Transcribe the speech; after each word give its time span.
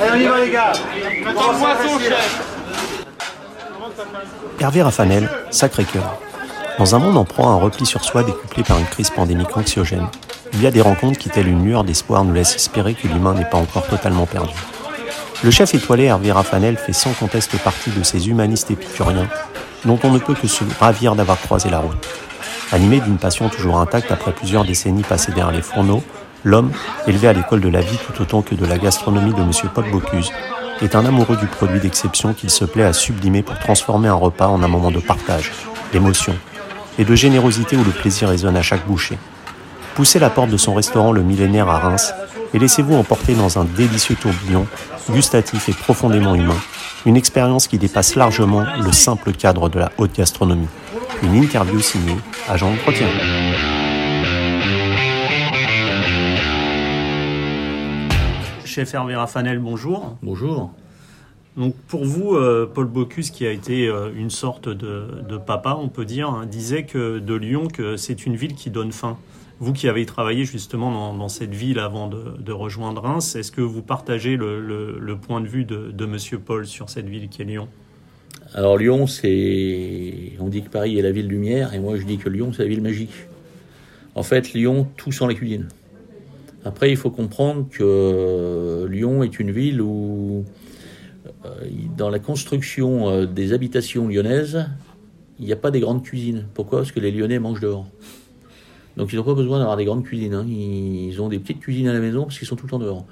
Allez, 0.00 0.12
on 0.12 0.16
y 0.16 0.26
va 0.26 0.44
les 0.44 0.50
gars 0.50 0.72
Hervé 4.60 4.82
Raffanel, 4.82 5.28
Sacré-Cœur. 5.50 6.18
Dans 6.78 6.94
un 6.94 6.98
monde 6.98 7.16
en 7.16 7.24
proie 7.24 7.46
à 7.46 7.50
un 7.50 7.56
repli 7.56 7.86
sur 7.86 8.04
soi 8.04 8.22
découplé 8.22 8.62
par 8.62 8.78
une 8.78 8.86
crise 8.86 9.10
pandémique 9.10 9.56
anxiogène, 9.56 10.06
il 10.52 10.62
y 10.62 10.66
a 10.66 10.70
des 10.70 10.80
rencontres 10.80 11.18
qui, 11.18 11.28
telles 11.28 11.48
une 11.48 11.64
lueur 11.64 11.84
d'espoir, 11.84 12.24
nous 12.24 12.32
laissent 12.32 12.56
espérer 12.56 12.94
que 12.94 13.06
l'humain 13.06 13.34
n'est 13.34 13.48
pas 13.48 13.58
encore 13.58 13.86
totalement 13.86 14.26
perdu. 14.26 14.54
Le 15.42 15.50
chef 15.50 15.74
étoilé 15.74 16.04
Hervé 16.04 16.32
Raffanel 16.32 16.76
fait 16.76 16.92
sans 16.92 17.12
conteste 17.12 17.56
partie 17.58 17.90
de 17.90 18.02
ces 18.02 18.28
humanistes 18.28 18.70
épicuriens 18.70 19.28
dont 19.84 19.98
on 20.02 20.10
ne 20.10 20.18
peut 20.18 20.34
que 20.34 20.46
se 20.46 20.64
ravir 20.80 21.14
d'avoir 21.14 21.38
croisé 21.40 21.68
la 21.70 21.80
route. 21.80 22.08
Animé 22.72 23.00
d'une 23.00 23.18
passion 23.18 23.48
toujours 23.48 23.78
intacte 23.78 24.10
après 24.10 24.32
plusieurs 24.32 24.64
décennies 24.64 25.02
passées 25.02 25.32
derrière 25.32 25.52
les 25.52 25.62
fourneaux, 25.62 26.02
l'homme, 26.44 26.70
élevé 27.06 27.28
à 27.28 27.32
l'école 27.32 27.60
de 27.60 27.68
la 27.68 27.80
vie 27.80 27.98
tout 28.06 28.22
autant 28.22 28.42
que 28.42 28.54
de 28.54 28.64
la 28.64 28.78
gastronomie 28.78 29.32
de 29.32 29.40
M. 29.40 29.50
Paul 29.74 29.90
Bocuse, 29.90 30.30
est 30.82 30.94
un 30.94 31.04
amoureux 31.04 31.36
du 31.36 31.46
produit 31.46 31.80
d'exception 31.80 32.34
qu'il 32.34 32.50
se 32.50 32.64
plaît 32.64 32.84
à 32.84 32.92
sublimer 32.92 33.42
pour 33.42 33.58
transformer 33.58 34.08
un 34.08 34.14
repas 34.14 34.48
en 34.48 34.62
un 34.62 34.68
moment 34.68 34.90
de 34.90 35.00
partage, 35.00 35.52
d'émotion 35.92 36.34
et 36.98 37.04
de 37.04 37.14
générosité 37.14 37.76
où 37.76 37.84
le 37.84 37.90
plaisir 37.90 38.28
résonne 38.28 38.56
à 38.56 38.62
chaque 38.62 38.86
bouchée. 38.86 39.18
Poussez 39.94 40.18
la 40.18 40.30
porte 40.30 40.50
de 40.50 40.56
son 40.56 40.74
restaurant 40.74 41.12
Le 41.12 41.22
Millénaire 41.22 41.68
à 41.68 41.78
Reims 41.78 42.12
et 42.52 42.58
laissez-vous 42.58 42.94
emporter 42.94 43.34
dans 43.34 43.58
un 43.58 43.64
délicieux 43.64 44.16
tourbillon, 44.16 44.66
gustatif 45.10 45.68
et 45.68 45.72
profondément 45.72 46.34
humain, 46.34 46.56
une 47.06 47.16
expérience 47.16 47.66
qui 47.66 47.78
dépasse 47.78 48.14
largement 48.14 48.64
le 48.80 48.92
simple 48.92 49.32
cadre 49.32 49.68
de 49.68 49.78
la 49.78 49.92
haute 49.98 50.14
gastronomie. 50.14 50.68
Une 51.22 51.34
interview 51.34 51.80
signée 51.80 52.16
Agent 52.48 52.72
Entretien. 52.72 53.08
Chef 58.74 58.92
Hervé 58.92 59.14
Raffanel, 59.14 59.60
bonjour. 59.60 60.18
Bonjour. 60.20 60.72
Donc 61.56 61.76
pour 61.86 62.04
vous, 62.04 62.34
euh, 62.34 62.66
Paul 62.66 62.86
Bocuse, 62.86 63.30
qui 63.30 63.46
a 63.46 63.52
été 63.52 63.86
euh, 63.86 64.10
une 64.16 64.30
sorte 64.30 64.68
de, 64.68 65.22
de 65.28 65.36
papa, 65.36 65.78
on 65.80 65.88
peut 65.88 66.04
dire, 66.04 66.28
hein, 66.28 66.44
disait 66.44 66.82
que 66.82 67.20
de 67.20 67.34
Lyon 67.34 67.68
que 67.68 67.96
c'est 67.96 68.26
une 68.26 68.34
ville 68.34 68.56
qui 68.56 68.70
donne 68.70 68.90
faim. 68.90 69.16
Vous 69.60 69.72
qui 69.72 69.86
avez 69.86 70.04
travaillé 70.06 70.44
justement 70.44 70.90
dans, 70.90 71.14
dans 71.14 71.28
cette 71.28 71.54
ville 71.54 71.78
avant 71.78 72.08
de, 72.08 72.36
de 72.36 72.50
rejoindre 72.50 73.02
Reims, 73.02 73.36
est-ce 73.36 73.52
que 73.52 73.60
vous 73.60 73.80
partagez 73.80 74.36
le, 74.36 74.60
le, 74.60 74.98
le 74.98 75.16
point 75.16 75.40
de 75.40 75.46
vue 75.46 75.64
de, 75.64 75.92
de 75.92 76.06
Monsieur 76.06 76.40
Paul 76.40 76.66
sur 76.66 76.90
cette 76.90 77.08
ville 77.08 77.28
qui 77.28 77.42
est 77.42 77.44
Lyon? 77.44 77.68
Alors 78.54 78.76
Lyon, 78.76 79.06
c'est... 79.06 80.32
On 80.40 80.48
dit 80.48 80.62
que 80.62 80.68
Paris 80.68 80.98
est 80.98 81.02
la 81.02 81.12
ville 81.12 81.28
lumière, 81.28 81.74
et 81.74 81.78
moi 81.78 81.96
je 81.96 82.02
dis 82.02 82.18
que 82.18 82.28
Lyon, 82.28 82.52
c'est 82.52 82.64
la 82.64 82.68
ville 82.68 82.82
magique. 82.82 83.14
En 84.16 84.24
fait, 84.24 84.52
Lyon, 84.52 84.88
tout 84.96 85.12
sent 85.12 85.28
la 85.28 85.34
cuisine. 85.34 85.68
Après, 86.64 86.90
il 86.90 86.96
faut 86.96 87.10
comprendre 87.10 87.66
que 87.70 88.86
Lyon 88.90 89.22
est 89.22 89.38
une 89.38 89.50
ville 89.50 89.82
où, 89.82 90.44
euh, 91.44 91.48
dans 91.96 92.08
la 92.08 92.18
construction 92.18 93.08
euh, 93.10 93.26
des 93.26 93.52
habitations 93.52 94.08
lyonnaises, 94.08 94.66
il 95.38 95.44
n'y 95.46 95.52
a 95.52 95.56
pas 95.56 95.70
des 95.70 95.80
grandes 95.80 96.02
cuisines. 96.02 96.46
Pourquoi? 96.54 96.78
Parce 96.80 96.92
que 96.92 97.00
les 97.00 97.10
Lyonnais 97.10 97.38
mangent 97.38 97.60
dehors. 97.60 97.86
Donc 98.96 99.12
ils 99.12 99.16
n'ont 99.16 99.24
pas 99.24 99.34
besoin 99.34 99.58
d'avoir 99.58 99.76
des 99.76 99.84
grandes 99.84 100.04
cuisines. 100.04 100.32
Hein. 100.32 100.46
Ils 100.48 101.20
ont 101.20 101.28
des 101.28 101.38
petites 101.40 101.60
cuisines 101.60 101.88
à 101.88 101.92
la 101.92 101.98
maison 101.98 102.22
parce 102.22 102.38
qu'ils 102.38 102.46
sont 102.46 102.56
tout 102.56 102.66
le 102.66 102.70
temps 102.70 102.78
dehors. 102.78 103.04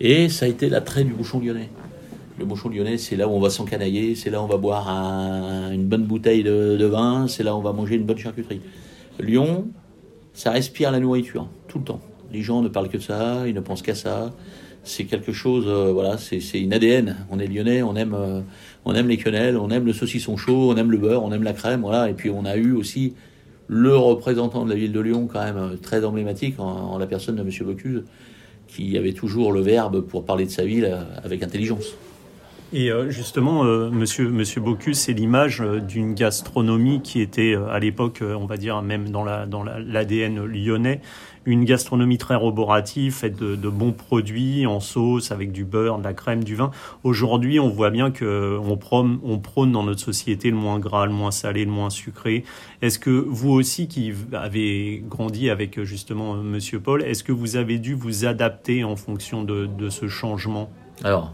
Et 0.00 0.28
ça 0.28 0.46
a 0.46 0.48
été 0.48 0.68
l'attrait 0.68 1.04
du 1.04 1.12
bouchon 1.12 1.40
lyonnais. 1.40 1.70
Le 2.38 2.44
bouchon 2.44 2.68
lyonnais, 2.68 2.98
c'est 2.98 3.16
là 3.16 3.28
où 3.28 3.30
on 3.30 3.40
va 3.40 3.48
s'encanailler, 3.48 4.16
c'est 4.16 4.30
là 4.30 4.40
où 4.40 4.44
on 4.44 4.48
va 4.48 4.56
boire 4.56 4.88
un- 4.88 5.70
une 5.72 5.86
bonne 5.86 6.04
bouteille 6.04 6.42
de 6.42 6.84
vin, 6.84 7.26
c'est 7.28 7.42
là 7.44 7.54
où 7.54 7.58
on 7.58 7.62
va 7.62 7.72
manger 7.72 7.94
une 7.94 8.04
bonne 8.04 8.18
charcuterie. 8.18 8.60
Lyon, 9.20 9.68
ça 10.34 10.50
respire 10.50 10.90
la 10.90 11.00
nourriture, 11.00 11.48
tout 11.68 11.78
le 11.78 11.84
temps. 11.84 12.00
Les 12.32 12.42
gens 12.42 12.62
ne 12.62 12.68
parlent 12.68 12.88
que 12.88 12.96
de 12.98 13.02
ça, 13.02 13.46
ils 13.46 13.54
ne 13.54 13.60
pensent 13.60 13.82
qu'à 13.82 13.94
ça. 13.94 14.32
C'est 14.84 15.04
quelque 15.04 15.32
chose, 15.32 15.64
euh, 15.66 15.92
voilà, 15.92 16.16
c'est 16.18 16.38
une 16.60 16.72
ADN. 16.72 17.16
On 17.30 17.38
est 17.38 17.46
lyonnais, 17.46 17.82
on 17.82 17.94
aime, 17.96 18.14
euh, 18.14 18.40
on 18.84 18.94
aime 18.94 19.08
les 19.08 19.16
quenelles, 19.18 19.56
on 19.56 19.70
aime 19.70 19.84
le 19.84 19.92
saucisson 19.92 20.36
chaud, 20.36 20.70
on 20.72 20.76
aime 20.76 20.90
le 20.90 20.98
beurre, 20.98 21.22
on 21.24 21.32
aime 21.32 21.42
la 21.42 21.52
crème, 21.52 21.80
voilà. 21.82 22.08
Et 22.08 22.14
puis 22.14 22.30
on 22.30 22.44
a 22.44 22.56
eu 22.56 22.72
aussi 22.72 23.14
le 23.66 23.94
représentant 23.96 24.64
de 24.64 24.70
la 24.70 24.76
ville 24.76 24.92
de 24.92 25.00
Lyon, 25.00 25.28
quand 25.30 25.42
même 25.44 25.56
euh, 25.58 25.76
très 25.76 26.04
emblématique, 26.04 26.58
en, 26.58 26.96
la 26.96 27.06
personne 27.06 27.36
de 27.36 27.42
Monsieur 27.42 27.64
Bocuse, 27.64 28.04
qui 28.66 28.96
avait 28.96 29.12
toujours 29.12 29.52
le 29.52 29.60
verbe 29.60 30.00
pour 30.02 30.24
parler 30.24 30.44
de 30.46 30.50
sa 30.50 30.64
ville 30.64 30.96
avec 31.22 31.42
intelligence. 31.42 31.94
Et 32.70 32.90
justement, 33.08 33.64
Monsieur, 33.64 34.28
Monsieur 34.28 34.60
Bocuse, 34.60 34.98
c'est 34.98 35.14
l'image 35.14 35.62
d'une 35.88 36.12
gastronomie 36.12 37.00
qui 37.00 37.22
était 37.22 37.54
à 37.54 37.78
l'époque, 37.78 38.20
on 38.22 38.44
va 38.44 38.58
dire 38.58 38.82
même 38.82 39.08
dans 39.08 39.24
la 39.24 39.46
dans 39.46 39.62
la- 39.62 39.80
l'ADN 39.80 40.44
lyonnais, 40.44 41.00
une 41.48 41.64
gastronomie 41.64 42.18
très 42.18 42.34
roborative, 42.34 43.14
faite 43.14 43.36
de, 43.38 43.68
bons 43.68 43.92
produits 43.92 44.66
en 44.66 44.80
sauce 44.80 45.32
avec 45.32 45.50
du 45.50 45.64
beurre, 45.64 45.98
de 45.98 46.04
la 46.04 46.12
crème, 46.12 46.44
du 46.44 46.54
vin. 46.54 46.70
Aujourd'hui, 47.04 47.58
on 47.58 47.70
voit 47.70 47.90
bien 47.90 48.10
que 48.10 48.58
on 48.58 48.76
prône, 48.76 49.72
dans 49.72 49.82
notre 49.82 50.00
société 50.00 50.50
le 50.50 50.56
moins 50.56 50.78
gras, 50.78 51.06
le 51.06 51.12
moins 51.12 51.30
salé, 51.30 51.64
le 51.64 51.70
moins 51.70 51.90
sucré. 51.90 52.44
Est-ce 52.82 52.98
que 52.98 53.10
vous 53.10 53.50
aussi, 53.50 53.88
qui 53.88 54.12
avez 54.32 55.02
grandi 55.08 55.48
avec 55.48 55.82
justement 55.82 56.34
Monsieur 56.34 56.80
Paul, 56.80 57.02
est-ce 57.02 57.24
que 57.24 57.32
vous 57.32 57.56
avez 57.56 57.78
dû 57.78 57.94
vous 57.94 58.26
adapter 58.26 58.84
en 58.84 58.96
fonction 58.96 59.42
de, 59.42 59.66
de 59.66 59.88
ce 59.88 60.06
changement? 60.06 60.70
Alors, 61.02 61.32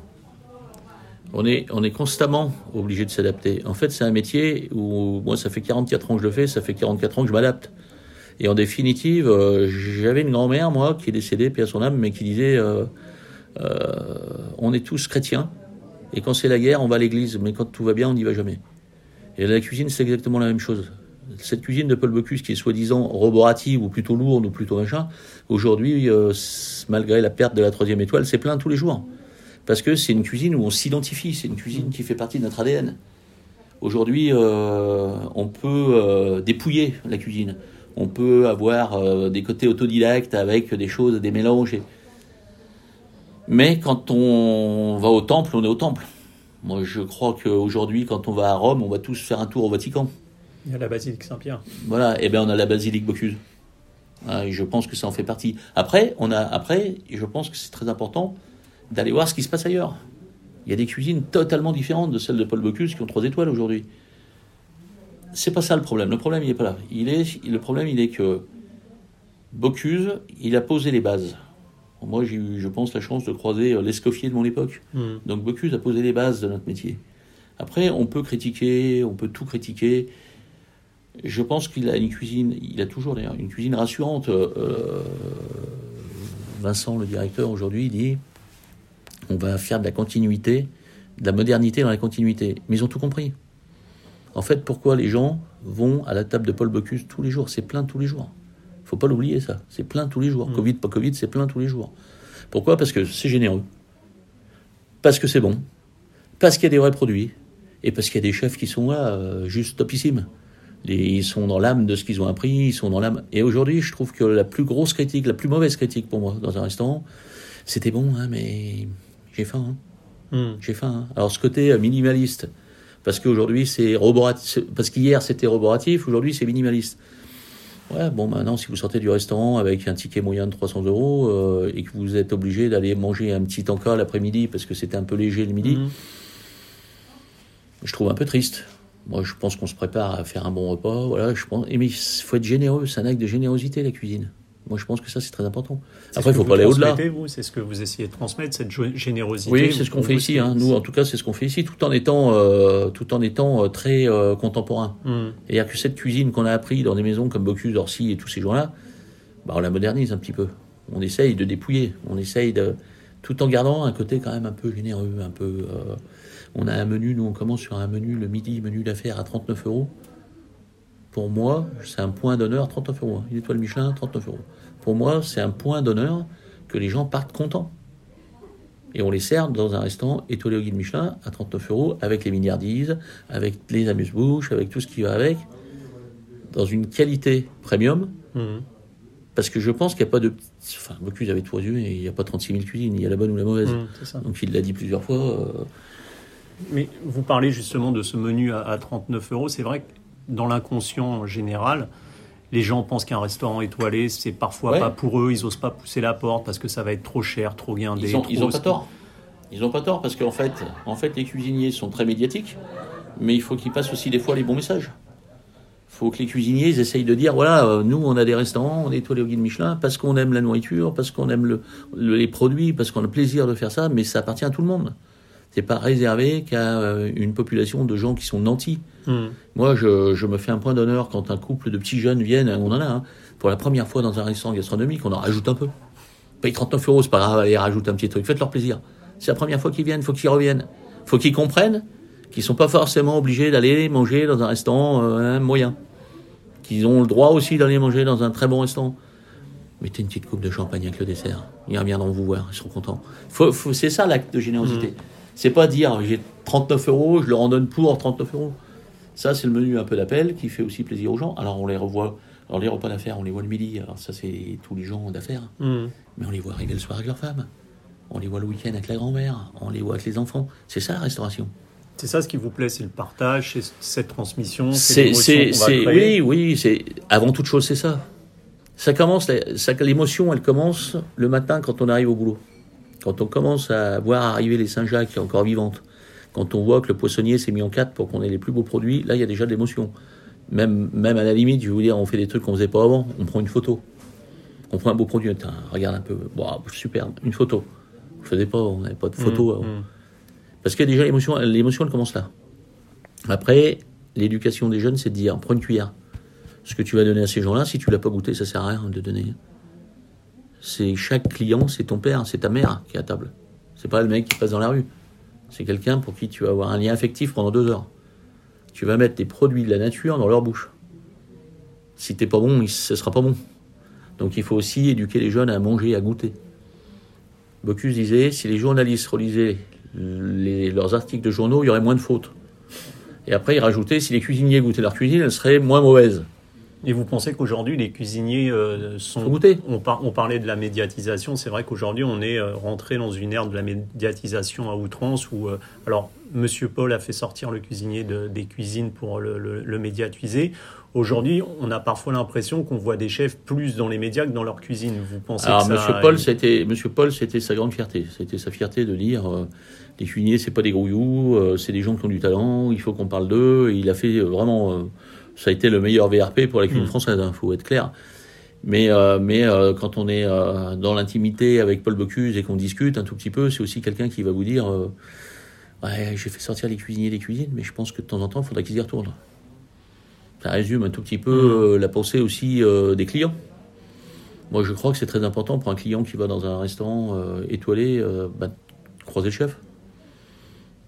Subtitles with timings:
[1.32, 3.62] on est, on est constamment obligé de s'adapter.
[3.66, 6.46] En fait, c'est un métier où moi, ça fait 44 ans que je le fais,
[6.46, 7.72] ça fait 44 ans que je m'adapte.
[8.40, 11.96] Et en définitive, euh, j'avais une grand-mère, moi, qui est décédée, paix à son âme,
[11.96, 12.84] mais qui disait euh,
[13.60, 13.92] euh,
[14.58, 15.50] on est tous chrétiens,
[16.12, 18.14] et quand c'est la guerre, on va à l'église, mais quand tout va bien, on
[18.14, 18.58] n'y va jamais.
[19.38, 20.92] Et la cuisine, c'est exactement la même chose.
[21.38, 25.08] Cette cuisine de Paul Bocuse, qui est soi-disant roborative, ou plutôt lourde, ou plutôt machin,
[25.48, 26.08] aujourd'hui,
[26.88, 29.04] malgré la perte de la troisième étoile, c'est plein tous les jours.
[29.66, 32.44] Parce que c'est une cuisine où on s'identifie, c'est une cuisine qui fait partie de
[32.44, 32.96] notre ADN.
[33.80, 37.56] Aujourd'hui, on peut dépouiller la cuisine.
[37.96, 41.74] On peut avoir euh, des côtés autodidactes avec des choses, des mélanges.
[41.74, 41.82] et-
[43.48, 46.04] Mais quand on va au temple, on est au temple.
[46.62, 49.64] Moi, je crois qu'aujourd'hui, quand on va à Rome, on va tous faire un tour
[49.64, 50.10] au Vatican.
[50.66, 51.60] Il y a la basilique Saint-Pierre.
[51.86, 53.34] Voilà, et bien on a la basilique Bocuse.
[54.26, 55.56] Ah, et je pense que ça en fait partie.
[55.76, 58.34] Après, on a, après, et je pense que c'est très important
[58.90, 59.94] d'aller voir ce qui se passe ailleurs.
[60.66, 63.24] Il y a des cuisines totalement différentes de celles de Paul Bocuse qui ont trois
[63.24, 63.84] étoiles aujourd'hui.
[65.34, 66.10] C'est pas ça le problème.
[66.10, 66.76] Le problème, il est pas là.
[66.90, 68.42] Il est, le problème, il est que
[69.52, 71.36] Bocuse, il a posé les bases.
[72.02, 74.82] Moi, j'ai eu, je pense, la chance de croiser euh, l'escoffier de mon époque.
[74.92, 75.16] Hmm.
[75.26, 76.98] Donc Bocuse a posé les bases de notre métier.
[77.58, 80.08] Après, on peut critiquer, on peut tout critiquer.
[81.22, 84.28] Je pense qu'il a une cuisine, il a toujours d'ailleurs une cuisine rassurante.
[84.28, 85.02] Euh,
[86.60, 88.18] Vincent, le directeur, aujourd'hui, dit
[89.30, 90.68] on va faire de la continuité,
[91.18, 92.56] de la modernité dans la continuité.
[92.68, 93.32] Mais ils ont tout compris.
[94.34, 97.48] En fait, pourquoi les gens vont à la table de Paul Bocuse tous les jours?
[97.48, 98.30] C'est plein tous les jours.
[98.84, 99.60] faut pas l'oublier, ça.
[99.68, 100.48] C'est plein tous les jours.
[100.50, 100.54] Mm.
[100.54, 101.92] Covid, pas Covid, c'est plein tous les jours.
[102.50, 102.76] Pourquoi?
[102.76, 103.62] Parce que c'est généreux.
[105.02, 105.60] Parce que c'est bon.
[106.38, 107.30] Parce qu'il y a des vrais produits.
[107.82, 110.26] Et parce qu'il y a des chefs qui sont là, euh, juste topissimes.
[110.84, 113.22] Les- ils sont dans l'âme de ce qu'ils ont appris, ils sont dans l'âme.
[113.32, 116.36] Et aujourd'hui, je trouve que la plus grosse critique, la plus mauvaise critique pour moi
[116.42, 117.04] dans un restaurant,
[117.64, 118.88] c'était bon, hein, mais
[119.32, 119.74] j'ai faim.
[120.32, 120.36] hein.
[120.36, 120.56] Hmm.
[120.60, 121.06] J'ai faim.
[121.08, 121.12] hein.
[121.16, 122.50] Alors ce côté euh, minimaliste,
[123.04, 126.98] parce qu'aujourd'hui c'est roboratif, parce qu'hier c'était roboratif, aujourd'hui c'est minimaliste.
[127.90, 131.28] Ouais, bon, maintenant, si vous sortez du restaurant avec un ticket moyen de 300 euros
[131.28, 134.96] euh, et que vous êtes obligé d'aller manger un petit encas l'après-midi parce que c'était
[134.96, 135.90] un peu léger le midi, Mhm.
[137.84, 138.64] je trouve un peu triste.
[139.06, 141.06] Moi, je pense qu'on se prépare à faire un bon repas.
[141.06, 141.66] Voilà, je pense.
[141.68, 142.86] Et mais il faut être généreux.
[142.86, 144.30] C'est un acte de générosité, la cuisine.
[144.68, 145.80] Moi, je pense que ça, c'est très important.
[146.16, 146.96] Après, il faut pas aller au-delà.
[147.26, 150.38] C'est ce que vous essayez de transmettre, cette générosité Oui, c'est ce qu'on fait ici.
[150.38, 150.54] Hein.
[150.56, 153.20] Nous, en tout cas, c'est ce qu'on fait ici, tout en étant, euh, tout en
[153.20, 154.96] étant euh, très euh, contemporain.
[155.04, 155.32] Mhm.
[155.46, 158.28] C'est-à-dire que cette cuisine qu'on a appris dans des maisons comme Bocuse, Orsi et tous
[158.28, 158.72] ces gens-là,
[159.44, 160.48] bah, on la modernise un petit peu.
[160.92, 161.94] On essaye de dépouiller.
[162.08, 162.74] On essaye de.
[163.22, 165.66] Tout en gardant un côté quand même un peu généreux, un peu.
[165.70, 165.96] euh,
[166.54, 169.24] on a un menu, nous on commence sur un menu le midi, menu d'affaires à
[169.24, 169.88] 39 euros.
[171.14, 173.16] Pour moi, c'est un point d'honneur, 39 euros.
[173.18, 173.24] hein.
[173.30, 174.38] Une étoile Michelin, 39 euros.
[174.82, 176.26] Pour moi, c'est un point d'honneur
[176.68, 177.70] que les gens partent contents.
[178.96, 182.24] Et on les sert dans un restaurant étoilé au guide Michelin à 39 euros, avec
[182.24, 185.36] les milliardises, avec les amuse-bouches, avec tout ce qui va avec,
[186.52, 188.10] dans une qualité premium.
[188.34, 188.62] Mhm.
[189.36, 190.32] Parce que je pense qu'il n'y a pas de.
[190.76, 193.06] Enfin, Bocuse avait trois yeux et il n'y a pas 36 000 cuisines, il y
[193.06, 193.72] a la bonne ou la mauvaise.
[193.72, 194.18] Mhm, ça.
[194.20, 195.16] Donc il l'a dit plusieurs fois.
[195.16, 195.64] euh,
[196.72, 199.48] Mais vous parlez justement de ce menu à, à 39 euros.
[199.48, 199.86] C'est vrai que
[200.28, 201.88] dans l'inconscient général,
[202.52, 204.78] les gens pensent qu'un restaurant étoilé, c'est parfois Ouais.
[204.80, 205.32] pas pour eux.
[205.32, 208.08] Ils osent pas pousser la porte parce que ça va être trop cher, trop guindé.
[208.10, 208.86] Ils ont, trop- ils ont pas tort.
[209.52, 210.52] Ils ont pas tort parce qu'en fait,
[210.86, 212.56] en fait, les cuisiniers sont très médiatiques,
[213.20, 214.90] mais il faut qu'ils passent aussi des fois les bons messages.
[215.90, 218.34] Il faut que les cuisiniers ils essayent de dire voilà, euh, nous on a des
[218.34, 221.46] restaurants, on est étoilé au guide Michelin parce qu'on aime la nourriture, parce qu'on aime
[221.46, 221.62] le,
[221.96, 224.50] le- les produits, parce qu'on a le plaisir de faire ça, mais ça appartient à
[224.50, 224.94] tout le monde.
[225.54, 228.80] C'est pas réservé qu'à euh, une population de gens qui sont nantis.
[229.06, 229.30] Mhm.
[229.54, 232.48] Moi, je, je me fais un point d'honneur quand un couple de petits jeunes viennent,
[232.48, 233.02] on en a, hein,
[233.38, 235.68] pour la première fois dans un restaurant gastronomique, on en rajoute un peu.
[236.40, 238.80] Paye 39 euros, c'est pas grave, allez, rajoute un petit truc, faites leur plaisir.
[239.20, 240.66] C'est la première fois qu'ils viennent, faut qu'ils reviennent.
[241.06, 241.84] faut qu'ils comprennent
[242.32, 245.76] qu'ils sont pas forcément obligés d'aller manger dans un restaurant euh, moyen.
[246.64, 248.96] Qu'ils ont le droit aussi d'aller manger dans un très bon restaurant.
[249.80, 251.44] Mettez une petite coupe de champagne avec le dessert.
[251.68, 253.00] Ils reviendront vous voir, ils seront contents.
[253.28, 254.94] Faut, faut- c'est ça l'acte de générosité.
[255.34, 258.52] C'est pas dire j'ai 39 euros, je leur en donne pour 39 euros.
[259.14, 261.34] Ça, c'est le menu un peu d'appel qui fait aussi plaisir aux gens.
[261.34, 262.18] Alors, on les revoit.
[262.48, 263.78] Alors, les repas d'affaires, on les voit le midi.
[263.78, 265.48] Alors, ça, c'est tous les gens d'affaires.
[265.60, 265.90] Mhm.
[266.18, 267.46] Mais on les voit arriver le soir avec leur femme.
[268.10, 269.52] On les voit le week-end avec la grand-mère.
[269.60, 270.48] On les voit avec les enfants.
[270.66, 271.48] C'est ça, la restauration.
[271.96, 275.12] C'est ça ce qui vous plaît, c'est le partage, c'est cette transmission, c'est
[275.86, 278.04] oui, oui, c'est, avant toute chose, c'est ça.
[278.76, 279.30] Ça commence,
[279.80, 282.38] l'émotion, elle commence le matin quand on arrive au boulot.
[283.04, 285.82] Quand on commence à voir arriver les Saint-Jacques qui est encore vivante.
[286.32, 288.50] Quand on voit que le poissonnier s'est mis en quatre pour qu'on ait les plus
[288.50, 289.92] beaux produits, là, il y a déjà de l'émotion.
[290.50, 292.66] Même, même à la limite, je vais vous dire, on fait des trucs qu'on faisait
[292.66, 293.06] pas avant.
[293.20, 293.82] On prend une photo.
[294.72, 295.30] On prend un beau produit.
[295.70, 296.16] Regarde un peu.
[296.34, 297.12] Wow, superbe.
[297.22, 297.62] Une photo.
[298.18, 299.64] On ne faisait pas, on n'avait pas de photo avant.
[299.64, 299.82] Mhm.
[300.62, 302.30] Parce qu'il y a déjà l'émotion, l'émotion elle commence là.
[303.28, 303.80] Après,
[304.16, 305.92] l'éducation des jeunes, c'est de dire, prends une cuillère.
[306.64, 308.62] Ce que tu vas donner à ces gens-là, si tu l'as pas goûté, ça sert
[308.62, 309.34] à rien de donner.
[310.66, 313.32] C'est chaque client, c'est ton père, c'est ta mère qui est à table.
[313.76, 314.86] C'est pas le mec qui passe dans la rue.
[315.50, 317.86] C'est quelqu'un pour qui tu vas avoir un lien affectif pendant deux heures.
[318.72, 320.70] Tu vas mettre des produits de la nature dans leur bouche.
[321.96, 323.36] Si t'es pas bon, ce sera pas bon.
[324.16, 326.32] Donc il faut aussi éduquer les jeunes à manger, à goûter.
[327.62, 329.58] Bocuse disait, si les journalistes relisaient
[329.94, 332.30] leurs articles de journaux, il y aurait moins de fautes.
[333.26, 336.24] Et après, il rajoutait, si les cuisiniers goûtaient leur cuisine, elle serait moins mauvaise.
[336.86, 339.24] Et vous pensez qu'aujourd'hui, les cuisiniers euh, sont.
[339.28, 339.58] Goûter.
[339.68, 341.36] On, par- on parlait de la médiatisation.
[341.36, 345.30] C'est vrai qu'aujourd'hui, on est euh, rentré dans une ère de la médiatisation à outrance
[345.32, 345.48] où.
[345.48, 349.62] euh, alors, Monsieur Paul a fait sortir le cuisinier de- des cuisines pour le, le-
[349.62, 350.52] le médiatiser.
[350.94, 354.44] Aujourd'hui, on a parfois l'impression qu'on voit des chefs plus dans les médias que dans
[354.44, 354.94] leur cuisine.
[355.10, 355.72] Vous pensez Alors, que ça.
[355.74, 358.06] Monsieur Paul, c'était, Monsieur Paul, c'était sa grande fierté.
[358.16, 359.48] C'était sa fierté de dire, euh,
[359.98, 362.80] les cuisiniers, c'est pas des grouillous, euh, c'est des gens qui ont du talent, il
[362.80, 363.70] faut qu'on parle d'eux.
[363.70, 364.88] Et il a fait euh, vraiment,
[365.36, 366.88] ça a été le meilleur VRP pour la cuisine Mm.
[366.88, 367.92] française, il faut être clair.
[368.66, 372.56] Mais, euh, mais euh, quand on est euh, dans l'intimité avec Paul Bocuse et qu'on
[372.56, 374.66] discute un tout petit peu, c'est aussi quelqu'un qui va vous dire,
[375.82, 378.28] ouais, j'ai fait sortir les cuisiniers des cuisines, mais je pense que de temps en
[378.28, 379.12] temps, il faudrait qu'ils y retournent.
[380.42, 382.62] Ça résume un tout petit peu euh, la pensée aussi
[382.96, 383.34] des clients.
[384.50, 387.18] Moi, je crois que c'est très important pour un client qui va dans un restaurant
[387.48, 388.02] étoilé,
[388.38, 388.50] bah,
[389.04, 389.56] croiser le chef.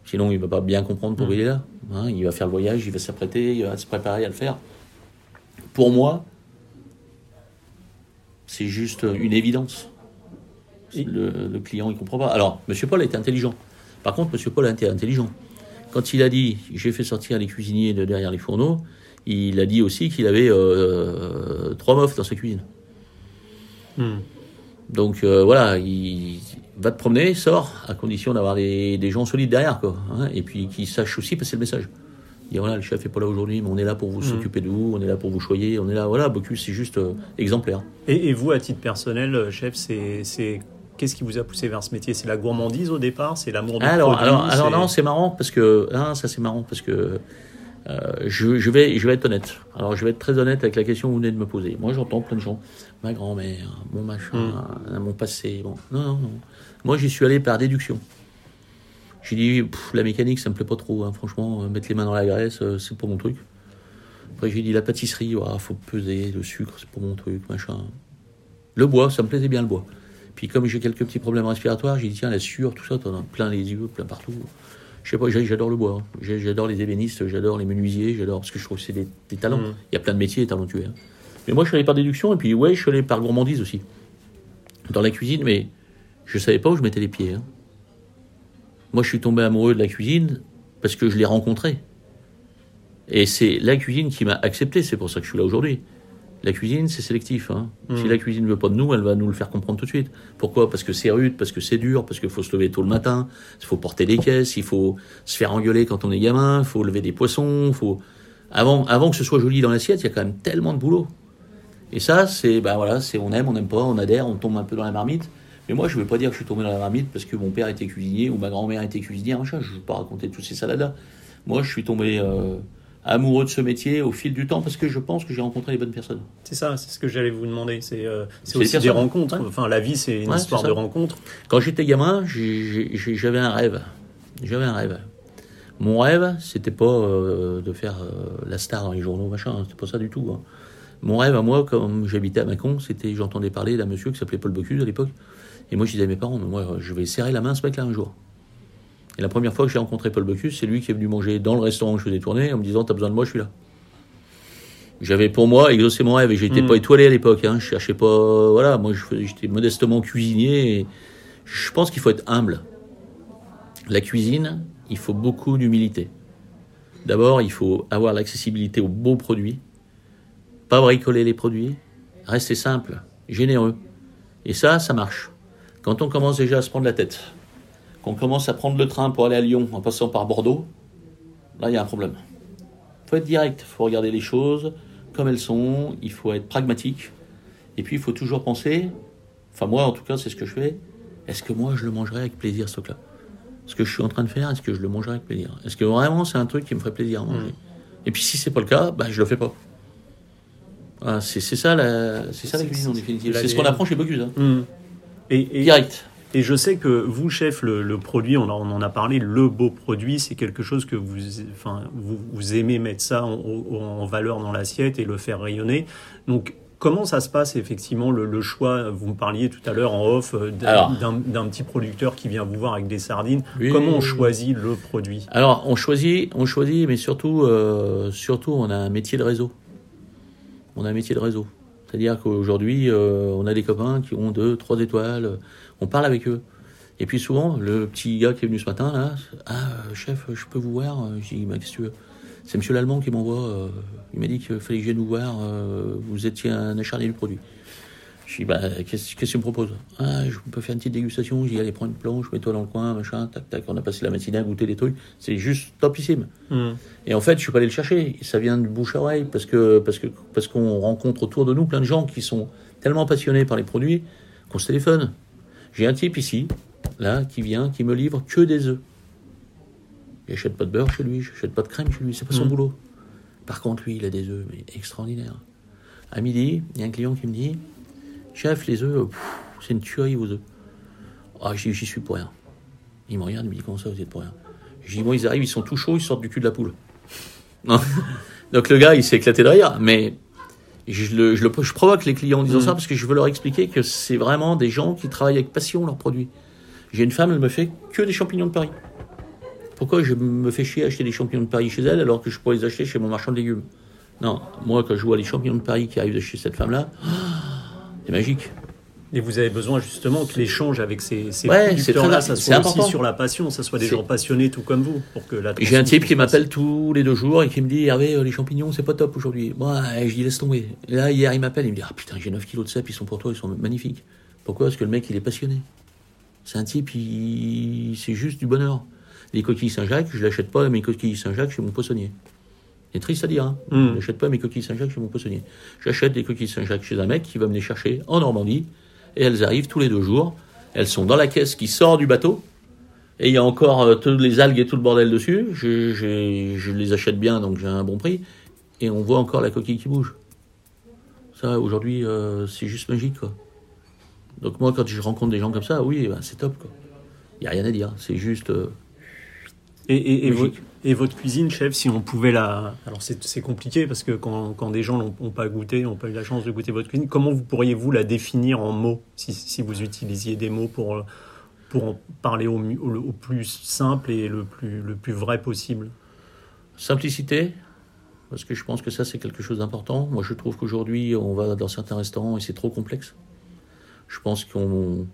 [0.06, 1.38] Sinon, il ne va pas bien comprendre pourquoi Mm.
[1.38, 1.62] il est là.
[1.92, 2.08] hein.
[2.10, 4.56] il va faire le voyage, il va s'apprêter, il va se préparer à le faire.
[5.74, 6.24] Pour moi,
[8.46, 9.90] c'est juste une évidence.
[10.94, 12.28] Le, le client, il comprend pas.
[12.28, 12.74] Alors, M.
[12.88, 13.54] Paul était intelligent.
[14.02, 14.50] Par contre, M.
[14.52, 15.28] Paul a été intelligent.
[15.90, 18.78] Quand il a dit j'ai fait sortir les cuisiniers de derrière les fourneaux,
[19.26, 22.62] il a dit aussi qu'il avait euh, trois meufs dans sa cuisine.
[23.98, 24.18] Hmm.
[24.90, 26.38] Donc euh, voilà, il
[26.78, 29.96] va te promener, sort, à condition d'avoir des, des gens solides derrière, quoi.
[30.12, 31.88] hein, et puis qui sachent aussi passer le message.
[32.52, 34.26] Dire voilà, le chef est pas là aujourd'hui, mais on est là pour vous Mhm.
[34.26, 36.06] s'occuper de vous, on est là pour vous choyer, on est là.
[36.06, 37.82] Voilà, Bocuse, c'est juste euh, exemplaire.
[38.06, 40.22] Et, et vous, à titre personnel, euh, chef, c'est,
[40.96, 42.14] qu'est-ce qui vous a poussé vers ce métier?
[42.14, 43.36] C'est la gourmandise au départ?
[43.36, 44.28] C'est l'amour du Alors, produit?
[44.28, 47.18] alors, alors non, c'est marrant parce que ah, ça c'est marrant parce que
[47.88, 49.56] euh, je, je vais je vais être honnête.
[49.76, 51.76] Alors je vais être très honnête avec la question que vous venez de me poser.
[51.80, 52.58] Moi j'entends plein de gens,
[53.04, 55.60] ma grand-mère, mon machin, euh, mon passé.
[55.62, 56.30] Bon, non non non.
[56.86, 57.98] Moi j'y suis allé par déduction.
[59.24, 61.02] J'ai dit pff, la mécanique ça me plaît pas trop.
[61.04, 61.12] hein.
[61.12, 63.36] Franchement, euh, mettre les mains dans la graisse euh, c'est pas mon truc.
[64.36, 67.78] Après j'ai dit la pâtisserie, ouah, faut peser le sucre c'est pas mon truc machin.
[68.76, 69.84] Le bois ça me plaisait bien le bois.
[70.36, 73.14] Puis comme j'ai quelques petits problèmes respiratoires, j'ai dit tiens la sueur, tout ça, t'en
[73.18, 74.34] as plein les yeux, plein partout.
[75.02, 75.98] Je sais pas, j'adore le bois.
[76.02, 76.04] hein.
[76.20, 79.36] J'adore les ébénistes, j'adore les menuisiers, j'adore parce que je trouve que c'est des, des
[79.36, 79.58] talents.
[79.58, 79.74] Mhm.
[79.90, 80.84] Il y a plein de métiers talentueux.
[80.86, 80.92] hein.
[81.48, 83.60] Mais moi je suis allé par déduction et puis ouais, je suis allé par gourmandise
[83.60, 83.80] aussi.
[84.90, 85.66] Dans la cuisine, mais
[86.26, 87.32] je savais pas où je mettais les pieds.
[87.34, 87.42] hein.
[88.92, 90.42] Moi je suis tombé amoureux de la cuisine
[90.82, 91.78] parce que je l'ai rencontrée.
[93.08, 95.80] Et c'est la cuisine qui m'a accepté, c'est pour ça que je suis là aujourd'hui.
[96.42, 97.50] La cuisine, c'est sélectif.
[97.50, 97.70] hein.
[97.96, 99.84] Si la cuisine ne veut pas de nous, elle va nous le faire comprendre tout
[99.86, 100.10] de suite.
[100.38, 100.70] Pourquoi?
[100.70, 102.88] Parce que c'est rude, parce que c'est dur, parce qu'il faut se lever tôt le
[102.88, 103.26] matin,
[103.60, 106.64] il faut porter des caisses, il faut se faire engueuler quand on est gamin, il
[106.64, 107.98] faut lever des poissons, il faut...
[108.52, 110.78] Avant, avant que ce soit joli dans l'assiette, il y a quand même tellement de
[110.78, 111.08] boulot.
[111.90, 114.56] Et ça, c'est, ben voilà, c'est on aime, on n'aime pas, on adhère, on tombe
[114.56, 115.28] un peu dans la marmite.
[115.68, 117.24] Mais moi, je ne veux pas dire que je suis tombé dans la marmite parce
[117.24, 119.58] que mon père était cuisinier ou ma grand-mère était cuisinière, machin.
[119.60, 120.94] Je ne veux pas raconter toutes ces salades-là.
[121.46, 122.56] Moi, je suis tombé euh,
[123.04, 125.72] amoureux de ce métier au fil du temps parce que je pense que j'ai rencontré
[125.72, 126.20] les bonnes personnes.
[126.44, 127.80] C'est ça, c'est ce que j'allais vous demander.
[127.80, 129.40] C'est, euh, aussi des rencontres.
[129.40, 129.46] Ouais.
[129.46, 131.16] Enfin, la vie, c'est une Ouais, histoire de rencontres.
[131.48, 133.80] Quand j'étais gamin, j'avais un rêve.
[134.42, 134.98] J'avais un rêve.
[135.78, 139.50] Mon rêve, c'était pas euh, de faire euh, la star dans les journaux, machin.
[139.52, 140.30] hein, C'était pas ça du tout.
[140.32, 140.40] hein.
[141.02, 144.38] Mon rêve à moi, comme j'habitais à Mâcon, c'était j'entendais parler d'un monsieur qui s'appelait
[144.38, 145.10] Paul Bocuse à l'époque.
[145.70, 147.54] Et moi, je disais à mes parents, mais moi, je vais serrer la main à
[147.54, 148.14] ce mec-là un jour.
[149.18, 151.38] Et la première fois que j'ai rencontré Paul Bocuse, c'est lui qui est venu manger
[151.38, 153.30] dans le restaurant où je faisais tourner en me disant, t'as besoin de moi, je
[153.30, 153.50] suis là.
[155.00, 156.66] J'avais pour moi exaucé mon rêve et j'étais Mm.
[156.66, 157.44] pas étoilé à l'époque.
[157.44, 157.58] Hein.
[157.58, 160.80] Je cherchais pas, voilà, moi j'étais modestement cuisinier.
[160.80, 160.86] Et
[161.44, 162.62] je pense qu'il faut être humble.
[163.88, 166.08] La cuisine, il faut beaucoup d'humilité.
[167.04, 169.60] D'abord, il faut avoir l'accessibilité aux beaux produits,
[170.68, 171.76] pas bricoler les produits,
[172.24, 173.76] rester simple, généreux.
[174.44, 175.30] Et ça, ça marche.
[175.86, 177.20] Quand on commence déjà à se prendre la tête,
[178.02, 180.66] qu'on commence à prendre le train pour aller à Lyon en passant par Bordeaux,
[181.60, 182.14] là, il y a un problème.
[182.58, 184.72] Il faut être direct, il faut regarder les choses
[185.12, 187.12] comme elles sont, il faut être pragmatique,
[187.76, 188.90] et puis il faut toujours penser,
[189.54, 190.76] enfin moi en tout cas c'est ce que je fais,
[191.28, 192.98] est-ce que moi je le mangerai avec plaisir ce truc-là?
[193.66, 195.56] Ce que je suis en train de faire, est-ce que je le mangerai avec plaisir?
[195.64, 197.54] Est-ce que vraiment c'est un truc qui me ferait plaisir à manger?
[198.04, 199.54] Et puis si c'est pas le cas, bah, je le fais pas.
[201.00, 203.34] Voilà, c'est ça la, c'est ça la cuisine en définitive.
[203.34, 204.20] c'est ce qu'on apprend chez Bocuse.
[204.20, 204.32] Hein.
[204.36, 204.62] Mm.
[205.30, 206.04] Et, et, Direct.
[206.34, 209.18] et je sais que vous, chef, le, le produit, on, en- on en a parlé,
[209.18, 211.16] le beau produit, c'est quelque chose que vous,
[211.52, 215.86] enfin, vous, vous aimez mettre ça en, valeur dans l'assiette et le faire rayonner.
[216.28, 219.92] Donc, comment ça se passe effectivement le, le choix Vous me parliez tout à l'heure
[219.94, 223.42] en off euh, d'un petit producteur qui vient vous voir avec des sardines.
[223.58, 225.26] Oui, comment on choisit le produit?
[225.32, 229.50] Alors, on choisit, on choisit, mais surtout, euh, surtout, on a un métier de réseau.
[230.76, 231.46] On a un métier de réseau.
[231.96, 235.24] C'est-à-dire qu'aujourd'hui, euh, on a des copains qui ont deux, trois étoiles.
[235.24, 235.36] euh,
[235.80, 236.42] On parle avec eux.
[237.00, 239.14] Et puis souvent, le petit gars qui est venu ce matin, là,
[239.46, 239.54] ah,
[239.90, 241.92] euh, chef, je peux vous voir Je dis, qu'est-ce que tu veux?
[242.44, 243.70] C'est monsieur l'Allemand qui m'envoie.
[244.12, 245.36] il m'a dit qu'il fallait que je vienne vous voir.
[246.06, 247.38] vous étiez un acharné du produit.
[248.26, 249.70] Je dis, bah, qu'est-ce qu'est-ce que tu me proposes?
[249.98, 251.44] Ah, je peux faire une petite dégustation.
[251.44, 253.62] Je dis, allez, prends une planche, mets-toi dans le coin, machin, tac, tac.
[253.68, 254.96] On a passé la matinée à goûter des trucs.
[255.20, 256.26] C'est juste topissime.
[256.50, 256.70] Mm.
[257.06, 258.16] Et en fait, je suis pas allé le chercher.
[258.22, 261.54] Ça vient de bouche à oreille parce que parce que parce qu'on rencontre autour de
[261.54, 262.48] nous plein de gens qui sont
[262.80, 264.02] tellement passionnés par les produits
[264.48, 265.12] qu'on se téléphone.
[265.72, 266.48] J'ai un type ici,
[266.98, 268.78] là, qui vient, qui me livre que des œufs.
[270.28, 272.42] J'achète pas de beurre chez lui, j'achète pas de crème chez lui, c'est pas son
[272.44, 272.48] Mhm.
[272.48, 272.72] boulot.
[273.46, 275.38] Par contre, lui, il a des œufs, mais extraordinaires.
[276.10, 277.56] À midi, il y a un client qui me dit
[278.36, 279.18] Chef, les œufs, pff,
[279.62, 280.40] c'est une tuerie vos œufs.
[281.42, 282.30] Ah, j'y suis pour rien.
[283.08, 284.32] Il me regarde, il me dit Comment ça, vous êtes pour rien?
[284.84, 286.50] Je dis Moi, ils arrivent, ils sont tout chauds, ils sortent du cul de la
[286.50, 286.72] poule.
[288.52, 290.14] Donc le gars, il s'est éclaté de rire, mais
[290.86, 292.64] je, le, je, le- je provoque les clients en disant Mhm.
[292.64, 295.52] ça parce que je veux leur expliquer que c'est vraiment des gens qui travaillent avec
[295.52, 296.28] passion leurs produits.
[296.92, 298.70] J'ai une femme, elle me fait que des champignons de Paris.
[299.76, 302.30] Pourquoi je me fais chier à acheter des champignons de Paris chez elle alors que
[302.30, 303.62] je pourrais les acheter chez mon marchand de légumes?
[304.22, 306.88] Non, moi quand je vois les champignons de Paris qui arrivent de chez cette femme-là,
[308.06, 308.50] c'est magique.
[309.12, 312.68] Et vous avez besoin justement que l'échange avec ces, ces Ouais, producteurs-là, ça soit aussi
[312.68, 312.82] important.
[312.88, 315.84] sur la passion, ça soit des gens passionnés tout comme vous, pour que J'ai un
[315.84, 318.72] type qui m'appelle tous les deux jours et qui me dit Hervé, euh, les champignons,
[318.72, 319.54] c'est pas top aujourd'hui.
[319.56, 320.66] Moi, je dis laisse tomber.
[320.88, 322.88] Et là, hier, il m'appelle, il me dit Ah putain, j'ai 9 kilos de cèpes,
[322.88, 324.02] ils sont pour toi, ils sont magnifiques.
[324.44, 324.66] Pourquoi?
[324.66, 325.60] Parce que le mec, il est passionné.
[326.44, 327.96] C'est un type, il...
[327.96, 328.82] c'est juste du bonheur.
[329.32, 332.10] Les coquilles Saint-Jacques, je l'achète pas, mes coquilles Saint-Jacques, chez mon poissonnier.
[332.92, 333.44] C'est triste à dire.
[333.44, 333.58] Hein.
[333.70, 333.88] Mm.
[333.88, 335.42] Je n'achète pas mes coquilles Saint-Jacques chez mon poissonnier.
[335.84, 338.64] J'achète des coquilles Saint-Jacques chez un mec qui va me les chercher en Normandie.
[339.16, 340.34] Et elles arrivent tous les deux jours.
[340.74, 342.42] Elles sont dans la caisse qui sort du bateau.
[343.18, 345.46] Et il y a encore euh, toutes les algues et tout le bordel dessus.
[345.52, 348.20] Je, je- je les achète bien, donc j'ai un bon prix.
[348.80, 350.14] Et on voit encore la coquille qui bouge.
[351.40, 353.34] Ça, aujourd'hui, euh, c'est juste magique, quoi.
[354.42, 356.54] Donc moi, quand je rencontre des gens comme ça, oui, ben, c'est top.
[357.40, 357.92] Il n'y a rien à dire.
[357.96, 358.50] C'est juste...
[358.50, 358.66] euh,
[359.88, 360.36] Et, et, et, Logique.
[360.44, 362.76] votre, et votre cuisine, chef, si on pouvait la.
[362.86, 366.12] Alors c'est compliqué parce que quand, quand des gens n'ont pas goûté, n'ont pas eu
[366.12, 369.62] la chance de goûter votre cuisine, comment vous pourriez-vous la définir en mots si, si
[369.62, 371.04] vous utilisiez des mots pour,
[371.70, 375.42] pour en parler au, mieux- au, au plus simple et le plus, le plus vrai
[375.42, 375.90] possible?
[376.76, 377.52] Simplicité,
[378.30, 380.06] parce que je pense que ça c'est quelque chose d'important.
[380.06, 383.16] Moi je trouve qu'aujourd'hui on va dans certains restaurants et c'est trop complexe.
[384.06, 385.08] Je pense qu'on...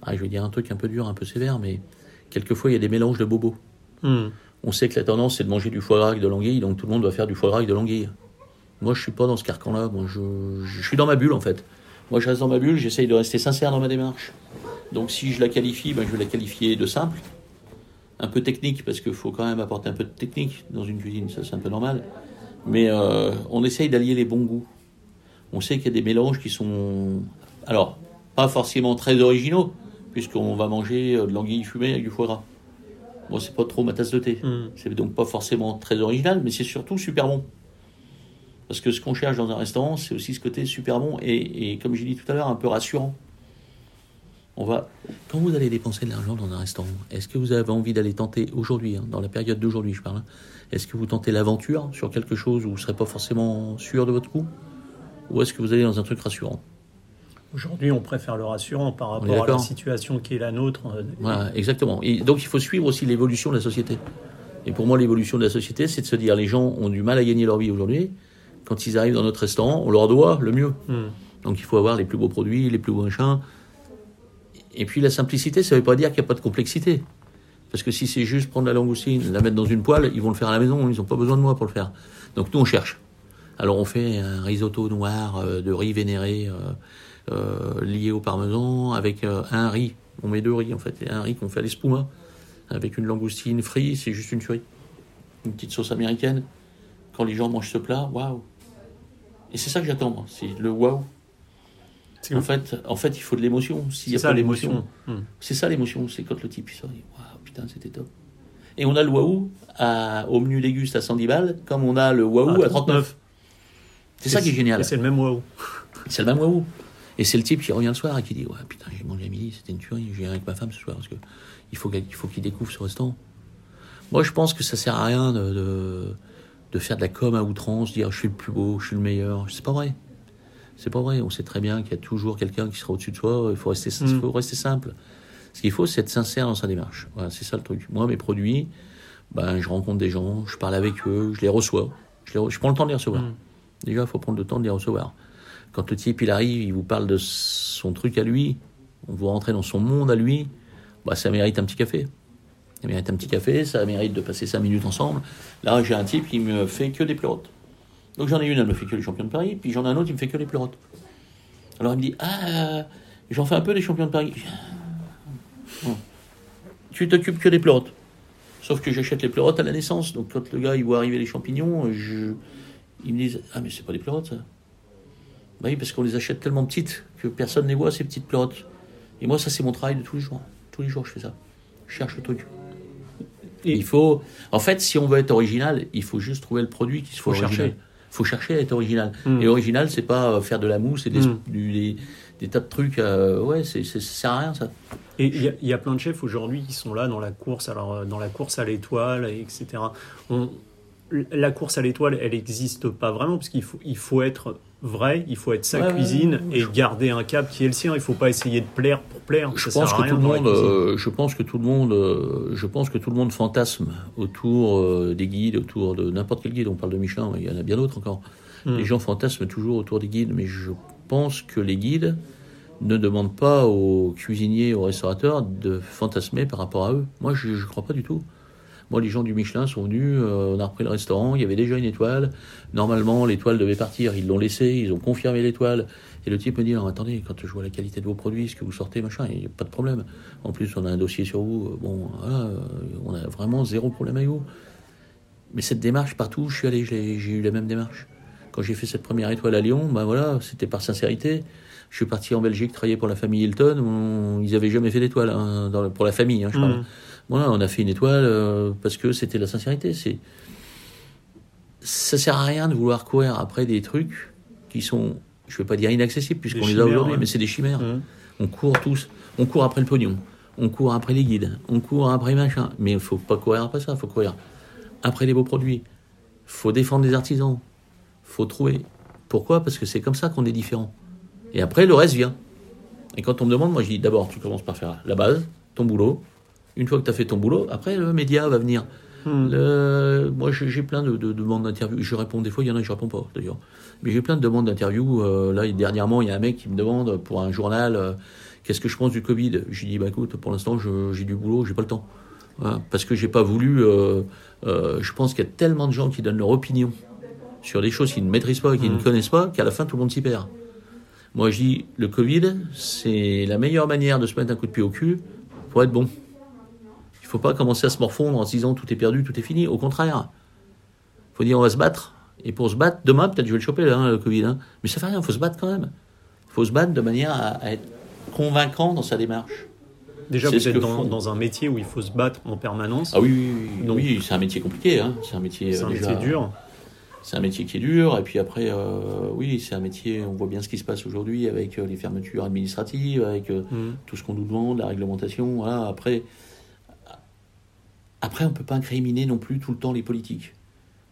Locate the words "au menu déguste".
110.28-110.96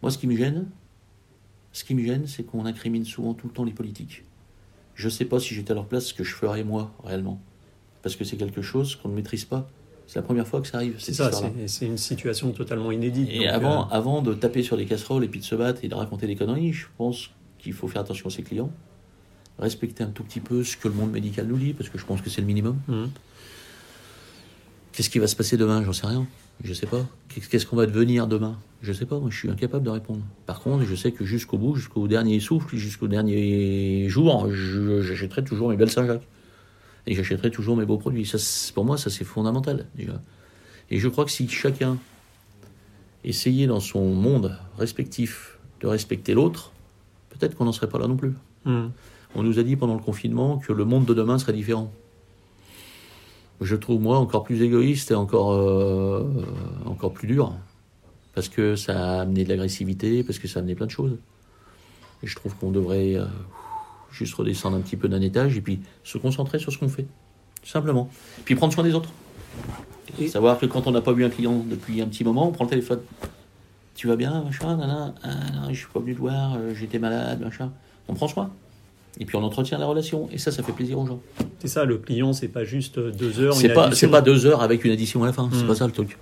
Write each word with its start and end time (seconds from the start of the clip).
Moi, 0.01 0.11
ce 0.11 0.17
qui 0.17 0.27
me 0.27 0.35
gêne, 0.35 0.67
ce 1.71 1.83
qui 1.83 1.95
me 1.95 2.03
gêne, 2.03 2.27
c'est 2.27 2.43
qu'on 2.43 2.65
incrimine 2.65 3.05
souvent 3.05 3.33
tout 3.33 3.47
le 3.47 3.53
temps 3.53 3.63
les 3.63 3.73
politiques. 3.73 4.23
Je 4.95 5.07
ne 5.07 5.11
sais 5.11 5.25
pas 5.25 5.39
si 5.39 5.53
j'étais 5.53 5.71
à 5.71 5.75
leur 5.75 5.85
place 5.85 6.07
ce 6.07 6.13
que 6.13 6.23
je 6.23 6.33
ferais 6.33 6.63
moi, 6.63 6.93
réellement. 7.03 7.39
Parce 8.01 8.15
que 8.15 8.23
c'est 8.23 8.37
quelque 8.37 8.61
chose 8.61 8.95
qu'on 8.95 9.09
ne 9.09 9.15
maîtrise 9.15 9.45
pas. 9.45 9.69
C'est 10.07 10.19
la 10.19 10.23
première 10.23 10.47
fois 10.47 10.61
que 10.61 10.67
ça 10.67 10.77
arrive. 10.77 10.95
C'est 10.99 11.13
ça, 11.13 11.31
c'est 11.65 11.85
une 11.85 11.97
situation 11.97 12.51
totalement 12.51 12.91
inédite. 12.91 13.27
Et 13.31 13.47
avant, 13.47 13.83
euh, 13.83 13.91
avant 13.91 14.21
de 14.21 14.33
taper 14.33 14.61
sur 14.61 14.77
les 14.77 14.85
casseroles 14.85 15.23
et 15.23 15.27
puis 15.27 15.39
de 15.39 15.45
se 15.45 15.55
battre 15.55 15.83
et 15.83 15.87
de 15.87 15.95
raconter 15.95 16.27
des 16.27 16.35
conneries, 16.35 16.73
je 16.73 16.85
pense 16.97 17.31
qu'il 17.57 17.73
faut 17.73 17.87
faire 17.87 18.01
attention 18.01 18.27
à 18.27 18.29
ses 18.29 18.43
clients, 18.43 18.71
respecter 19.57 20.03
un 20.03 20.11
tout 20.11 20.23
petit 20.23 20.39
peu 20.39 20.63
ce 20.63 20.77
que 20.77 20.87
le 20.87 20.93
monde 20.93 21.11
médical 21.11 21.47
nous 21.47 21.57
dit, 21.57 21.73
parce 21.73 21.89
que 21.89 21.97
je 21.97 22.05
pense 22.05 22.21
que 22.21 22.29
c'est 22.29 22.41
le 22.41 22.47
minimum. 22.47 22.79
mhm. 22.87 23.09
Qu'est-ce 24.95 25.09
qui 25.09 25.19
va 25.19 25.27
se 25.27 25.35
passer 25.35 25.57
demain? 25.57 25.83
J'en 25.83 25.93
sais 25.93 26.07
rien. 26.07 26.25
Je 26.63 26.73
sais 26.73 26.85
pas. 26.87 27.05
Qu'est- 27.29 27.47
Qu'est-ce 27.49 27.65
qu'on 27.65 27.75
va 27.75 27.85
devenir 27.85 28.27
demain? 28.27 28.57
Je 28.81 28.93
sais 28.93 29.05
pas. 29.05 29.19
Moi, 29.19 29.29
je 29.29 29.37
suis 29.37 29.49
incapable 29.49 29.83
de 29.85 29.89
répondre. 29.89 30.21
Par 30.45 30.61
contre, 30.61 30.85
je 30.85 30.95
sais 30.95 31.11
que 31.11 31.25
jusqu'au 31.25 31.57
bout, 31.57 31.75
jusqu'au 31.75 32.07
dernier 32.07 32.39
souffle, 32.39 32.75
jusqu'au 32.77 33.07
dernier 33.07 34.07
jour, 34.07 34.49
j'achèterai 35.01 35.43
toujours 35.43 35.69
mes 35.69 35.75
belles 35.75 35.91
Saint-Jacques. 35.91 36.25
Et 37.07 37.13
j'achèterai 37.13 37.51
toujours 37.51 37.75
mes 37.75 37.85
beaux 37.85 37.97
produits. 37.97 38.25
Ça, 38.25 38.37
pour 38.73 38.85
moi, 38.85 38.97
ça, 38.97 39.09
c'est 39.09 39.25
fondamental, 39.25 39.85
déjà. 39.95 40.19
Et 40.89 40.97
je 40.99 41.07
crois 41.09 41.25
que 41.25 41.31
si 41.31 41.47
chacun 41.49 41.97
essayait 43.23 43.67
dans 43.67 43.79
son 43.79 44.13
monde 44.13 44.57
respectif 44.77 45.57
de 45.81 45.87
respecter 45.87 46.33
l'autre, 46.33 46.71
peut-être 47.29 47.55
qu'on 47.55 47.65
n'en 47.65 47.71
serait 47.71 47.89
pas 47.89 47.99
là 47.99 48.07
non 48.07 48.15
plus. 48.17 48.33
Mhm. 48.65 48.91
On 49.35 49.43
nous 49.43 49.59
a 49.59 49.63
dit 49.63 49.75
pendant 49.75 49.95
le 49.95 49.99
confinement 50.01 50.57
que 50.57 50.71
le 50.71 50.85
monde 50.85 51.05
de 51.05 51.13
demain 51.13 51.37
serait 51.37 51.53
différent. 51.53 51.91
Je 53.61 53.75
trouve, 53.75 54.01
moi, 54.01 54.17
encore 54.17 54.43
plus 54.43 54.61
égoïste 54.61 55.11
et 55.11 55.15
encore, 55.15 55.51
euh, 55.53 56.25
encore 56.85 57.13
plus 57.13 57.27
dur. 57.27 57.53
Parce 58.33 58.49
que 58.49 58.75
ça 58.75 59.17
a 59.17 59.21
amené 59.21 59.43
de 59.45 59.49
l'agressivité, 59.49 60.23
parce 60.23 60.39
que 60.39 60.47
ça 60.47 60.59
a 60.59 60.61
amené 60.61 60.75
plein 60.75 60.85
de 60.87 60.91
choses. 60.91 61.17
Et 62.21 62.27
je 62.27 62.35
trouve 62.35 62.53
qu'on 62.55 62.71
devrait 62.71 63.15
euh, 63.15 63.25
juste 64.11 64.33
redescendre 64.33 64.75
un 64.75 64.81
petit 64.81 64.97
peu 64.97 65.07
d'un 65.07 65.21
étage 65.21 65.55
et 65.57 65.61
puis 65.61 65.79
se 66.03 66.17
concentrer 66.17 66.59
sur 66.59 66.71
ce 66.71 66.77
qu'on 66.77 66.89
fait. 66.89 67.03
Tout 67.61 67.69
simplement. 67.69 68.09
Puis 68.43 68.55
prendre 68.55 68.73
soin 68.73 68.83
des 68.83 68.93
autres. 68.93 69.09
Et- 70.19 70.27
Savoir 70.27 70.59
que 70.59 70.65
quand 70.65 70.85
on 70.87 70.91
n'a 70.91 71.01
pas 71.01 71.13
vu 71.13 71.23
un 71.23 71.29
client 71.29 71.63
depuis 71.69 72.01
un 72.01 72.07
petit 72.07 72.23
moment, 72.23 72.47
on 72.47 72.51
prend 72.51 72.65
le 72.65 72.69
téléphone. 72.69 72.99
Tu 73.95 74.07
vas 74.07 74.17
bien, 74.17 74.43
machin, 74.43 74.75
nanana, 74.75 75.15
ah, 75.23 75.29
non, 75.55 75.69
je 75.69 75.75
suis 75.75 75.87
pas 75.87 75.99
venu 76.01 76.13
te 76.13 76.19
voir, 76.19 76.55
euh, 76.55 76.73
j'étais 76.73 76.99
malade, 76.99 77.39
machin. 77.39 77.71
On 78.09 78.13
prend 78.13 78.27
soin. 78.27 78.51
Et 79.19 79.25
puis 79.25 79.35
on 79.37 79.43
entretient 79.43 79.77
la 79.77 79.85
relation. 79.85 80.27
Et 80.31 80.37
ça, 80.37 80.51
ça 80.51 80.61
fait 80.63 80.71
plaisir 80.73 80.99
aux 80.99 81.05
gens. 81.05 81.19
C'est 81.59 81.67
ça, 81.67 81.85
le 81.85 81.97
client, 81.97 82.33
c'est 82.33 82.47
pas 82.49 82.63
juste 82.63 82.99
deux 82.99 83.39
heures. 83.39 83.53
C'est 83.55 83.69
pas, 83.69 83.89
pas 84.11 84.21
deux 84.21 84.45
heures 84.45 84.61
avec 84.61 84.83
une 84.83 84.91
addition 84.91 85.23
à 85.23 85.27
la 85.27 85.33
fin. 85.33 85.49
C'est 85.53 85.63
Hmm. 85.63 85.67
pas 85.67 85.75
ça 85.75 85.85
le 85.85 85.93
truc. 85.93 86.17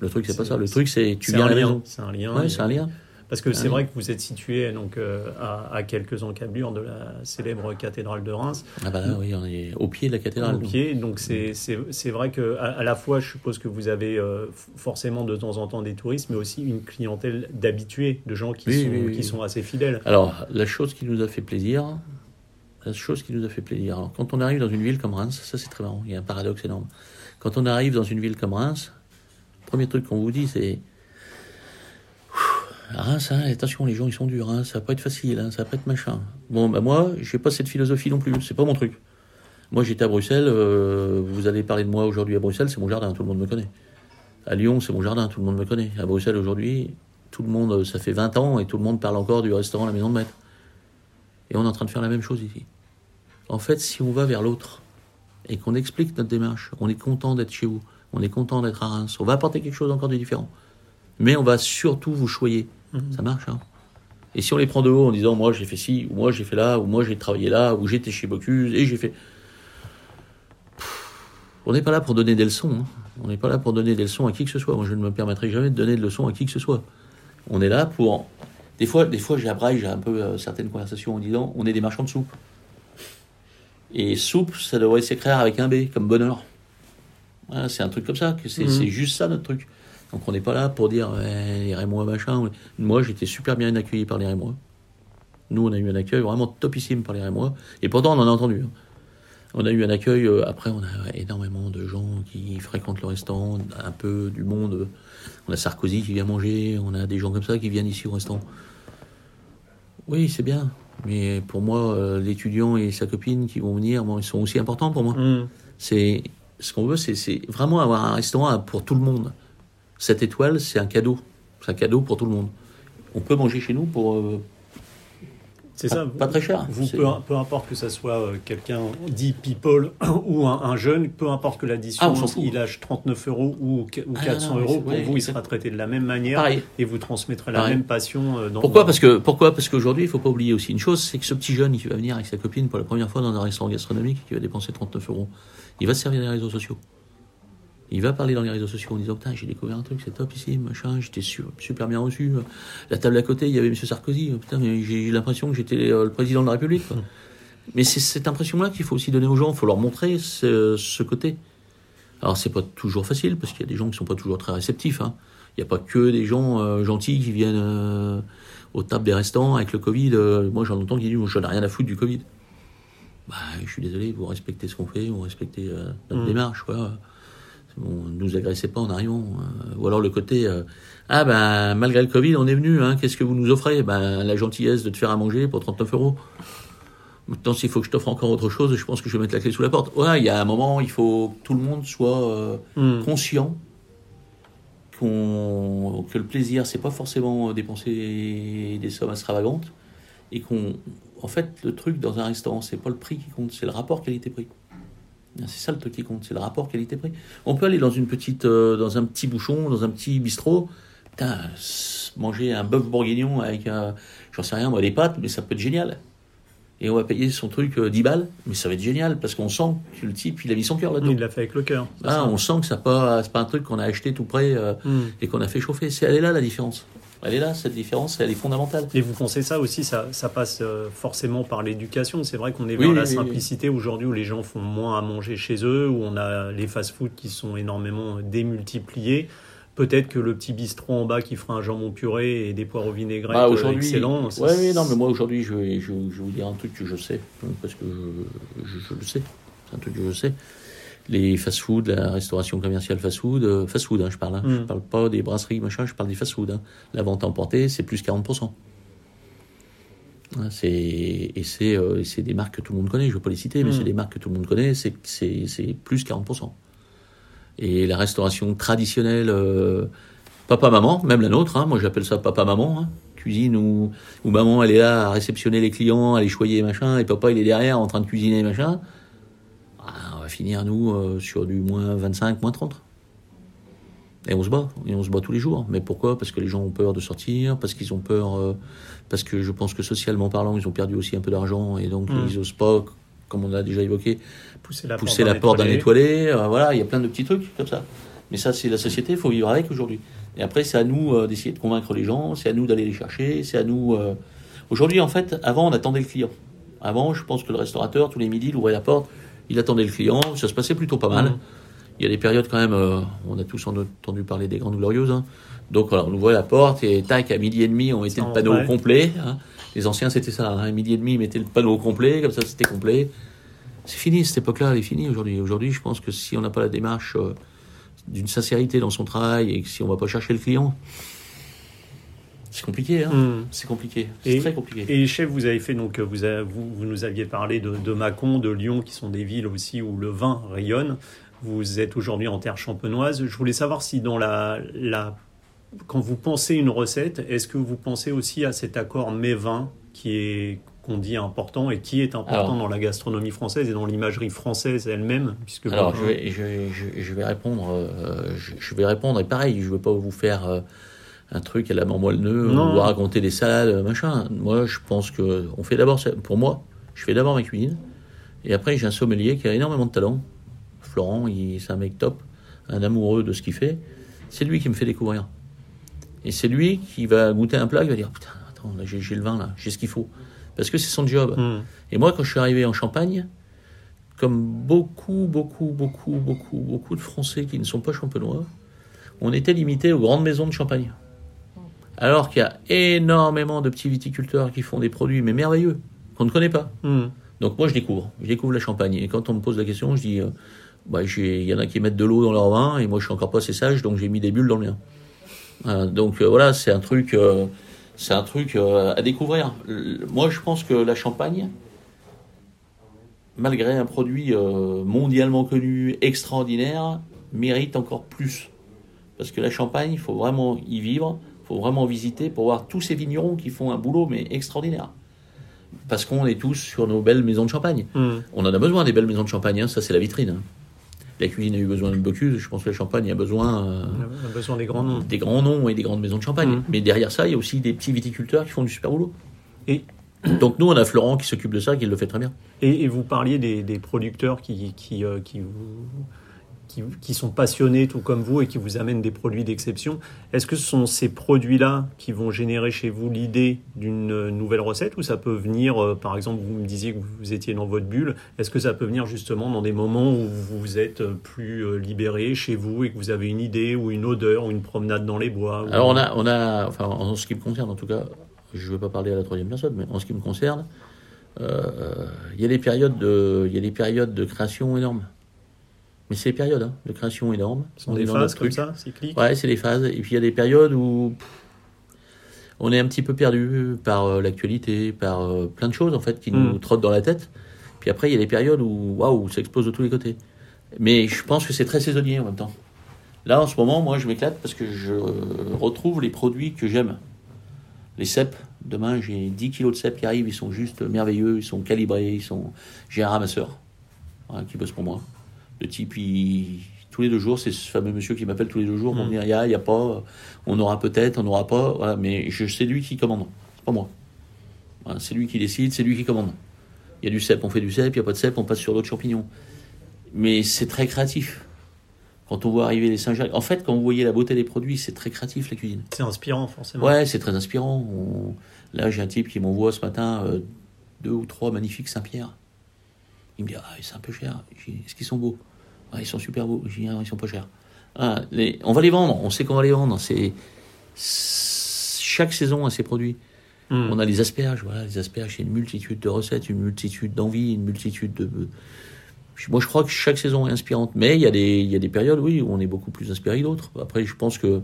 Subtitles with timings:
[0.00, 0.56] Le truc, c'est pas ça.
[0.56, 1.66] Le truc, c'est tu viens un à la lien.
[1.66, 1.82] maison.
[1.84, 2.34] C'est un lien.
[2.36, 2.88] Ouais, c'est un lien.
[3.28, 6.82] Parce que C'est vrai que vous êtes situé donc euh, à, à quelques encablures de
[6.82, 10.20] la célèbre cathédrale de Reims, Ah bah là, oui, on est au pied de la
[10.20, 10.54] cathédrale.
[10.54, 10.94] au pied.
[10.94, 14.46] Donc c'est vrai que à, à la fois, je suppose que vous avez euh,
[14.76, 18.68] forcément de temps en temps des touristes, mais aussi une clientèle d'habitués, de gens qui
[18.68, 19.24] Oui, sont oui, oui, qui oui.
[19.24, 20.00] sont assez fidèles.
[20.04, 21.96] Alors, la chose qui nous a fait plaisir, la
[22.94, 25.40] chose qui nous a fait plaisir, alors, quand on arrive dans une ville comme Reims,
[25.42, 26.86] ça c'est très marrant, il y a un paradoxe énorme.
[27.38, 28.92] Quand on arrive dans une ville comme Reims,
[29.62, 30.78] le premier truc qu'on vous dit c'est
[32.90, 35.50] Reims, hein, attention, les gens ils sont durs, hein, ça va pas être facile, hein,
[35.50, 36.20] ça va pas être machin.
[36.50, 39.00] Bon, bah moi, j'ai pas cette philosophie non plus, c'est pas mon truc.
[39.72, 42.88] Moi j'étais à Bruxelles, euh, vous allez parler de moi aujourd'hui à Bruxelles, c'est mon
[42.88, 43.68] jardin, tout le monde me connaît.
[44.46, 45.90] À Lyon, c'est mon jardin, tout le monde me connaît.
[45.98, 46.94] À Bruxelles aujourd'hui,
[47.32, 49.86] tout le monde, ça fait 20 ans et tout le monde parle encore du restaurant
[49.86, 50.34] La Maison de Maître.
[51.50, 52.64] Et on est en train de faire la même chose ici.
[53.48, 54.82] En fait, si on va vers l'autre
[55.48, 57.80] et qu'on explique notre démarche, on est content d'être chez vous,
[58.12, 60.48] on est content d'être à Reims, on va apporter quelque chose encore de différent.
[61.18, 62.66] Mais on va surtout vous choyer.
[62.92, 63.12] Mhm.
[63.14, 63.58] Ça marche, hein
[64.34, 66.32] Et si on les prend de haut en disant moi j'ai fait ci, ou moi
[66.32, 69.12] j'ai fait là, ou moi j'ai travaillé là, ou j'étais chez Bocuse, et j'ai fait.
[70.76, 71.12] Pff,
[71.66, 72.70] On n'est pas là pour donner des leçons.
[72.80, 72.84] hein.
[73.22, 74.74] On n'est pas là pour donner des leçons à qui que ce soit.
[74.76, 76.82] Moi je ne me permettrai jamais de donner de leçons à qui que ce soit.
[77.48, 78.26] On est là pour.
[78.78, 81.72] Des fois, des fois j'abraille j'ai un peu euh, certaines conversations en disant on est
[81.72, 82.28] des marchands de soupe.
[83.94, 86.42] Et soupe, ça devrait s'écrire avec un B, comme bonheur.
[87.48, 88.70] Voilà, c'est un truc comme ça, que c'est Mhm.
[88.70, 89.68] c'est juste ça notre truc.
[90.12, 92.50] Donc on n'est pas là pour dire ouais, les Rémois machin.
[92.78, 94.54] Moi j'étais super bien accueilli par les Rémois.
[95.50, 97.54] Nous on a eu un accueil vraiment topissime par les Rémois.
[97.82, 98.62] Et pourtant on en a entendu.
[98.64, 98.70] hein.
[99.54, 100.26] On a eu un accueil.
[100.26, 104.86] euh, après, on a énormément de gens qui fréquentent le restaurant, un peu du monde.
[105.48, 106.78] On a Sarkozy qui vient manger.
[106.82, 108.40] On a des gens comme ça qui viennent ici au restaurant.
[110.08, 110.70] Oui, c'est bien.
[111.04, 114.58] Mais pour moi, euh, l'étudiant et sa copine qui vont venir, bon, ils sont aussi
[114.58, 115.14] importants pour moi.
[115.14, 115.46] Hmm.
[115.78, 116.22] C'est
[116.58, 119.32] ce qu'on veut, c'est- c'est vraiment avoir un restaurant pour tout le monde.
[119.98, 121.18] Cette étoile, c'est un cadeau.
[121.60, 122.48] C'est un cadeau pour tout le monde.
[123.14, 124.40] On peut manger chez nous pour euh,
[125.76, 126.06] C'est ça.
[126.06, 126.66] pas très cher.
[126.70, 129.92] Vous, peu, peu importe que ça soit euh, quelqu'un dit people
[130.26, 133.86] ou un, un jeune, peu importe que l'addition, Ah, il lâche 39 euros ou, ou
[134.16, 136.04] Ah, 400 non, non, mais euros, pour ouais, vous, il sera traité de la même
[136.04, 136.62] manière Pareil.
[136.78, 137.74] et vous transmettrez la Pareil.
[137.74, 138.38] même passion.
[138.38, 138.80] euh, dans, Pourquoi?
[138.82, 139.52] dans- Parce que pourquoi?
[139.54, 141.86] Parce qu'aujourd'hui, il faut pas oublier aussi une chose, c'est que ce petit jeune, il
[141.88, 144.40] va venir avec sa copine pour la première fois dans un restaurant gastronomique, qui va
[144.40, 145.28] dépenser 39 euros.
[145.80, 146.78] Il va se servir des réseaux sociaux.
[147.92, 150.12] Il va parler dans les réseaux sociaux en disant Putain, j'ai découvert un truc, c'est
[150.12, 152.32] top ici, machin, j'étais su- super bien reçu.
[152.90, 153.74] La table à côté, il y avait M.
[153.76, 154.32] Sarkozy.
[154.40, 156.86] Putain, j'ai eu l'impression que j'étais euh, le président de la République.
[156.88, 156.96] quoi.
[157.74, 160.76] Mais c'est cette impression-là qu'il faut aussi donner aux gens, il faut leur montrer ce,
[160.76, 161.36] ce côté.
[162.22, 164.38] Alors, c'est pas toujours facile, parce qu'il y a des gens qui sont pas toujours
[164.38, 165.00] très réceptifs.
[165.00, 165.14] hein.
[165.56, 168.20] Il n'y a pas que des gens euh, gentils qui viennent euh,
[168.74, 170.10] aux tables des restaurants avec le Covid.
[170.14, 172.20] Euh, moi, j'en entends qui disent J'en ai rien à foutre du Covid.
[173.28, 176.26] Bah, je suis désolé, vous respectez ce qu'on fait, vous respectez euh, notre Mm.
[176.26, 176.92] démarche, quoi.
[177.76, 179.22] Bon, ne nous agressez pas en arrivant.
[179.40, 180.62] euh, ou alors le côté euh,
[181.08, 183.82] Ah, ben, malgré le Covid, on est venu, hein, qu'est-ce que vous nous offrez?
[183.82, 186.16] Ben, la gentillesse de te faire à manger pour 39 euros.
[187.28, 189.34] Maintenant, s'il faut que je t'offre encore autre chose, je pense que je vais mettre
[189.34, 189.94] la clé sous la porte.
[189.96, 193.02] Ouais, il y a un moment, il faut que tout le monde soit euh, Hmm.
[193.04, 193.56] conscient
[194.98, 195.04] que
[196.18, 199.70] le plaisir, c'est pas forcément dépenser des sommes extravagantes,
[200.32, 200.74] et qu'on,
[201.20, 203.72] en fait, le truc dans un restaurant, c'est pas le prix qui compte, c'est le
[203.72, 204.46] rapport qualité-prix.
[205.46, 207.12] C'est ça le truc qui compte, c'est le rapport qualité-prix.
[207.44, 210.68] On peut aller dans une petite, euh, dans un petit bouchon, dans un petit bistrot,
[211.10, 211.38] putain,
[212.16, 213.94] manger un bœuf bourguignon avec, un,
[214.32, 215.98] j'en sais rien, moi, des pâtes, mais ça peut être génial.
[216.80, 219.34] Et on va payer son truc euh, 10 balles, mais ça va être génial parce
[219.34, 221.10] qu'on sent que le type, il a mis son cœur là-dedans.
[221.12, 221.86] Il l'a fait avec le cœur.
[222.04, 224.52] Ah, on sent que ça pas, c'est pas un truc qu'on a acheté tout près
[224.54, 225.04] euh, Hmm.
[225.22, 225.88] et qu'on a fait chauffer.
[225.88, 226.84] C'est, elle est là la différence.
[227.26, 228.86] Elle est là, cette différence, elle est fondamentale.
[228.94, 232.22] Et vous pensez ça aussi, ça, ça passe euh, forcément par l'éducation.
[232.24, 233.14] C'est vrai qu'on est vers oui, la oui, oui.
[233.14, 236.66] simplicité aujourd'hui où les gens font moins à manger chez eux, où on a les
[236.66, 239.28] fast-foods qui sont énormément démultipliés.
[239.74, 242.92] Peut-être que le petit bistrot en bas qui fera un jambon puré et des poireaux
[242.92, 245.92] vinaigrettes Bah, euh, aujourd'hui, ouais, oui, c'est- non, mais moi aujourd'hui, je vais, je, je
[246.16, 247.20] vais vous dire un truc que je sais,
[247.60, 249.20] parce que je, je, je le sais.
[249.68, 250.32] C'est un truc que je sais.
[251.08, 254.36] Les fast-food, la restauration commerciale fast-food, euh, fast-food, hein, je parle.
[254.36, 254.50] Hein, Mm.
[254.50, 256.50] Je parle pas des brasseries, machin, je parle des fast-food.
[256.50, 256.60] Hein.
[256.94, 258.52] La vente à emporter, c'est plus 40%.
[260.38, 263.10] Hein, c'est, et c'est, euh, et c'est des marques que tout le monde connaît, je
[263.10, 263.74] ne veux pas les citer, mais Mm.
[263.74, 266.52] c'est des marques que tout le monde connaît, c'est, c'est, plus 40%.
[267.58, 269.86] Et la restauration traditionnelle, euh,
[270.48, 273.92] papa-maman, même la nôtre, moi j'appelle ça papa-maman, cuisine où,
[274.24, 277.30] où maman elle est là à réceptionner les clients, à les choyer, machin, et papa
[277.30, 278.80] il est derrière en train de cuisiner, machin.
[280.26, 282.82] Va finir nous euh, sur du moins 25, moins 30.
[284.28, 285.64] Et on se bat, et on se bat tous les jours.
[285.68, 286.18] Mais pourquoi?
[286.18, 288.56] Parce que les gens ont peur de sortir, parce qu'ils ont peur, euh,
[289.08, 291.86] parce que je pense que socialement parlant, ils ont perdu aussi un peu d'argent, et
[291.86, 292.26] donc Mm.
[292.28, 292.84] ils osent pas,
[293.28, 294.18] comme on a déjà évoqué,
[294.64, 296.26] pousser la pousser porte d'un étoilé.
[296.26, 297.84] euh, voilà, il y a plein de petits trucs comme ça.
[298.32, 300.00] Mais ça, c'est la société, il faut vivre avec aujourd'hui.
[300.36, 302.84] Et après, c'est à nous euh, d'essayer de convaincre les gens, c'est à nous d'aller
[302.84, 303.96] les chercher, c'est à nous.
[304.70, 306.30] Aujourd'hui, en fait, avant, on attendait le client.
[306.80, 309.08] Avant, je pense que le restaurateur, tous les midis, il ouvrait la porte,
[309.50, 311.24] il attendait le client, ça se passait plutôt pas mal.
[311.26, 311.38] Mhm.
[311.98, 314.76] Il y a des périodes quand même, euh, on a tous entendu parler des Grandes
[314.76, 315.10] Glorieuses.
[315.10, 315.24] hein.
[315.70, 318.26] Donc voilà, on ouvrait la porte et tac, à midi et demi, on mettait le
[318.32, 318.66] panneau rentrait.
[318.66, 319.12] complet.
[319.24, 319.38] hein.
[319.74, 320.50] Les anciens, c'était ça.
[320.52, 320.58] hein.
[320.58, 323.10] À midi et demi, ils mettaient le panneau au complet, comme ça, c'était complet.
[323.84, 325.40] C'est fini, cette époque-là, elle est finie aujourd'hui.
[325.40, 327.34] Aujourd'hui, je pense que si on n'a pas la démarche euh,
[328.08, 330.74] d'une sincérité dans son travail et que si on va pas chercher le client,
[332.56, 333.04] c'est compliqué.
[333.04, 333.10] Hein.
[333.12, 333.44] Hmm.
[333.50, 334.08] C'est compliqué.
[334.24, 334.84] C'est Et- très compliqué.
[334.92, 337.92] Et chef, vous avez fait donc vous, avez- vous, vous nous aviez parlé de, de
[337.92, 340.96] Mâcon, de Lyon, qui sont des villes aussi où le vin rayonne.
[341.42, 343.24] Vous êtes aujourd'hui en terre champenoise.
[343.26, 345.16] Je voulais savoir si dans la, la
[345.86, 350.16] quand vous pensez une recette, est-ce que vous pensez aussi à cet accord mets-vin qui
[350.16, 352.56] est qu'on dit important et qui est important Alors.
[352.58, 356.42] dans la gastronomie française et dans l'imagerie française elle-même, puisque Alors, bon, je vais, je,
[356.42, 357.70] vais- je- je vais répondre.
[357.72, 359.18] euh, je, vais répondre.
[359.18, 360.60] Et pareil, je veux pas vous faire euh,
[361.32, 362.70] un truc à la mormoelle-nœud, Non.
[362.70, 364.28] ou vous raconter des salades, machin.
[364.30, 366.00] Moi, je pense que on fait d'abord.
[366.22, 367.76] Pour moi, je fais d'abord ma cuisine.
[368.44, 370.22] Et après, j'ai un sommelier qui a énormément de talent.
[370.80, 371.26] Florent,
[371.58, 372.22] c'est un mec top,
[372.68, 373.78] un amoureux de ce qu'il fait.
[374.30, 375.26] C'est lui qui me fait découvrir.
[376.24, 379.00] Et c'est lui qui va goûter un plat, qui va dire Putain, attends, là, j'ai
[379.00, 380.08] j'ai le vin, là, j'ai ce qu'il faut.
[380.56, 381.34] Parce que c'est son job.
[381.36, 381.62] Hmm.
[381.90, 383.26] Et moi, quand je suis arrivé en Champagne,
[384.16, 388.44] comme beaucoup, beaucoup, beaucoup, beaucoup, beaucoup de Français qui ne sont pas champenois,
[389.20, 390.92] on était limité aux grandes maisons de Champagne.
[391.96, 395.78] Alors qu'il y a énormément de petits viticulteurs qui font des produits, mais merveilleux,
[396.14, 396.70] qu'on ne connaît pas.
[396.82, 397.06] Hmm.
[397.40, 398.10] Donc moi, je découvre.
[398.22, 398.94] Je découvre la Champagne.
[398.94, 400.28] Et quand on me pose la question, je dis, euh,
[400.86, 403.06] bah, il y en a qui mettent de l'eau dans leur vin, et moi, je
[403.06, 404.76] suis encore pas assez sage, donc j'ai mis des bulles dans le mien.
[405.64, 405.86] Voilà.
[405.86, 407.46] donc euh, voilà, c'est un truc, euh,
[407.96, 409.54] c'est un truc euh, à découvrir.
[410.12, 411.48] Moi, je pense que la Champagne,
[413.36, 417.00] malgré un produit euh, mondialement connu, extraordinaire,
[417.32, 418.50] mérite encore plus.
[419.18, 422.80] Parce que la Champagne, il faut vraiment y vivre, faut vraiment visiter pour voir tous
[422.80, 424.90] ces vignerons qui font un boulot mais extraordinaire.
[425.88, 427.86] Parce qu'on est tous sur nos belles maisons de champagne.
[427.94, 428.18] Hmm.
[428.32, 430.30] On en a besoin des belles maisons de champagne, hein, ça c'est la vitrine.
[430.30, 430.42] hein.
[431.18, 433.86] La cuisine a eu besoin de Bocuse, je pense que la Champagne a besoin euh,
[434.22, 434.98] On a besoin des grands noms.
[434.98, 436.50] des grands noms et des grandes maisons de champagne.
[436.50, 436.62] Mhm.
[436.68, 439.14] Mais derrière ça, il y a aussi des petits viticulteurs qui font du super boulot.
[439.66, 439.82] Et-
[440.40, 442.32] Donc nous, on a Florent qui s'occupe de ça, qui le fait très bien.
[442.60, 445.46] Et, et vous parliez des, des producteurs qui, qui, euh, qui, vous-
[447.00, 449.98] qui, sont passionnés tout comme vous et qui vous amènent des produits d'exception.
[450.32, 454.96] Est-ce que ce sont ces produits-là qui vont générer chez vous l'idée d'une nouvelle recette
[454.96, 457.86] ou ça peut venir, euh, par exemple, vous me disiez que vous étiez dans votre
[457.86, 461.64] bulle, est-ce que ça peut venir justement dans des moments où vous êtes euh, plus
[461.64, 464.62] euh, libéré chez vous et que vous avez une idée ou une odeur ou une
[464.62, 467.86] promenade dans les bois Alors on a, enfin en ce qui me concerne en tout
[467.86, 468.04] cas,
[468.54, 470.66] je ne veux pas parler à la troisième personne, mais en ce qui me concerne,
[471.38, 475.02] il y a des périodes de création énormes.
[476.08, 477.64] Mais c'est des périodes hein, de création énormes.
[477.76, 479.84] Ce sont des phases comme ça, cycliques Ouais, c'est des phases.
[479.84, 481.28] Et puis il y a des périodes où pff,
[482.60, 486.00] on est un petit peu perdu par euh, l'actualité, par euh, plein de choses en
[486.00, 486.60] fait qui nous Mm.
[486.60, 487.28] trottent dans la tête.
[487.80, 490.16] Puis après, il y a des périodes où waouh, ça explose de tous les côtés.
[490.78, 492.52] Mais je pense que c'est très saisonnier en même temps.
[493.24, 495.02] Là, en ce moment, moi, je m'éclate parce que je euh,
[495.60, 496.98] retrouve les produits que j'aime.
[497.98, 498.36] Les cèpes.
[498.64, 500.28] Demain, j'ai 10 kilos de cèpes qui arrivent.
[500.28, 501.38] Ils sont juste merveilleux.
[501.38, 502.14] Ils sont calibrés.
[502.14, 502.52] Ils sont...
[502.88, 503.58] J'ai un ramasseur
[504.28, 505.00] voilà, qui bosse pour moi.
[505.60, 508.64] Le type, il- tous les deux jours, c'est ce fameux monsieur qui m'appelle tous les
[508.64, 509.06] deux jours pour Mm.
[509.08, 510.02] me dire il y a, il y a pas,
[510.46, 511.72] on aura peut-être, on n'aura pas.
[511.72, 513.26] Voilà, mais je, c'est lui qui commande.
[513.64, 513.88] Pas moi.
[514.84, 516.32] Voilà, c'est lui qui décide, c'est lui qui commande.
[517.02, 517.94] Il y a du cèpe, on fait du cèpe.
[517.94, 519.26] Il n'y a pas de cèpe, on passe sur d'autres champignons.
[520.14, 521.42] Mais c'est très créatif.
[522.28, 523.34] Quand on voit arriver les Saint-Jacques.
[523.34, 525.82] En fait, quand vous voyez la beauté des produits, c'est très créatif la cuisine.
[525.94, 526.84] C'est inspirant forcément.
[526.86, 527.86] Ouais, c'est très inspirant.
[527.92, 528.34] On-
[528.72, 530.40] Là, j'ai un type qui m'envoie ce matin euh,
[531.02, 532.34] deux ou trois magnifiques Saint-Pierre.
[533.38, 534.42] Il me dit Ah, c'est un peu cher.
[534.66, 535.38] Est-ce qu'ils sont beaux?
[535.92, 536.62] Ah, Ils sont super beaux.
[536.66, 537.48] J'ai Ah, Ils sont pas chers.
[537.94, 539.18] Ah, les- On va les vendre.
[539.22, 539.98] On sait qu'on va les vendre.
[539.98, 540.32] C'est
[542.00, 543.16] Chaque saison a ses produits.
[543.70, 543.88] Hmm.
[543.90, 544.62] On a les asperges.
[544.64, 548.30] Voilà, les asperges, c'est une multitude de recettes, une multitude d'envies, une multitude de.
[549.50, 550.92] Moi, je crois que chaque saison est inspirante.
[550.94, 552.90] Mais il y, a des, il y a des périodes, oui, où on est beaucoup
[552.90, 553.70] plus inspiré que d'autres.
[553.80, 554.62] Après, je pense que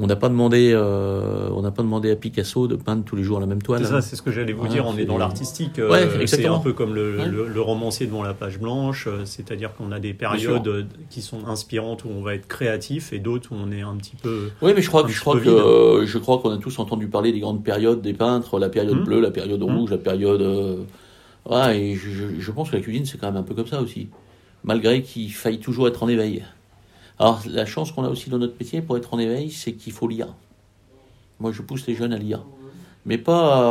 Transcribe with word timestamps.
on 0.00 0.06
n'a 0.06 0.14
pas 0.16 0.28
demandé, 0.28 0.70
euh, 0.72 1.48
on 1.52 1.62
n'a 1.62 1.72
pas 1.72 1.82
demandé 1.82 2.10
à 2.12 2.16
Picasso 2.16 2.68
de 2.68 2.76
peindre 2.76 3.02
tous 3.04 3.16
les 3.16 3.24
jours 3.24 3.40
la 3.40 3.46
même 3.46 3.60
toile. 3.60 3.80
C'est 3.84 3.90
ça, 3.90 4.00
c'est 4.00 4.14
ce 4.14 4.22
que 4.22 4.30
j'allais 4.30 4.52
vous 4.52 4.68
dire. 4.68 4.86
On 4.86 4.96
est 4.96 5.04
dans 5.04 5.18
l'artistique. 5.18 5.72
Ouais, 5.78 6.02
euh, 6.04 6.26
c'est 6.26 6.46
un 6.46 6.58
peu 6.60 6.72
comme 6.72 6.94
le, 6.94 7.18
Ouais. 7.18 7.26
le- 7.26 7.48
le 7.48 7.60
romancier 7.60 8.06
devant 8.06 8.22
la 8.22 8.32
page 8.34 8.60
blanche. 8.60 9.06
euh, 9.08 9.24
C'est-à-dire 9.24 9.74
qu'on 9.74 9.90
a 9.90 9.98
des 9.98 10.14
périodes 10.14 10.86
qui 11.10 11.20
sont 11.20 11.46
inspirantes 11.48 12.04
où 12.04 12.08
on 12.16 12.22
va 12.22 12.34
être 12.34 12.46
créatif 12.46 13.12
et 13.12 13.18
d'autres 13.18 13.50
où 13.52 13.56
on 13.56 13.72
est 13.72 13.82
un 13.82 13.96
petit 13.96 14.14
peu. 14.22 14.50
Oui, 14.62 14.72
mais 14.74 14.82
je 14.82 14.88
crois 14.88 15.04
je 15.08 15.20
crois 15.20 15.34
peu 15.34 15.40
que 15.40 15.44
vide. 15.50 15.58
euh, 15.58 16.06
je 16.06 16.18
crois 16.18 16.38
qu'on 16.38 16.50
a 16.50 16.58
tous 16.58 16.78
entendu 16.78 17.08
parler 17.08 17.32
des 17.32 17.40
grandes 17.40 17.64
périodes 17.64 18.00
des 18.00 18.14
peintres, 18.14 18.58
la 18.60 18.68
période 18.68 18.98
Mhm. 18.98 19.04
bleue, 19.04 19.20
la 19.20 19.30
période 19.32 19.60
Mhm. 19.62 19.76
rouge, 19.78 19.90
la 19.90 19.98
période. 19.98 20.86
Ouais, 21.48 21.80
et 21.80 21.94
je, 21.96 22.10
je- 22.10 22.40
je 22.40 22.50
pense 22.52 22.70
que 22.70 22.76
la 22.76 22.82
cuisine 22.82 23.04
c'est 23.06 23.18
quand 23.18 23.26
même 23.28 23.36
un 23.40 23.42
peu 23.42 23.54
comme 23.54 23.66
ça 23.66 23.80
aussi, 23.80 24.08
malgré 24.64 25.02
qu'il 25.02 25.32
faille 25.32 25.58
toujours 25.58 25.88
être 25.88 26.02
en 26.02 26.08
éveil. 26.08 26.44
Alors 27.18 27.42
la 27.46 27.66
chance 27.66 27.92
qu'on 27.92 28.04
a 28.04 28.08
aussi 28.08 28.30
dans 28.30 28.38
notre 28.38 28.54
métier 28.58 28.80
pour 28.82 28.96
être 28.96 29.12
en 29.14 29.18
éveil, 29.18 29.50
c'est 29.50 29.72
qu'il 29.72 29.92
faut 29.92 30.08
lire. 30.08 30.28
Moi, 31.40 31.52
je 31.52 31.62
pousse 31.62 31.86
les 31.86 31.94
jeunes 31.94 32.12
à 32.12 32.18
lire, 32.18 32.42
mais 33.06 33.18
pas. 33.18 33.62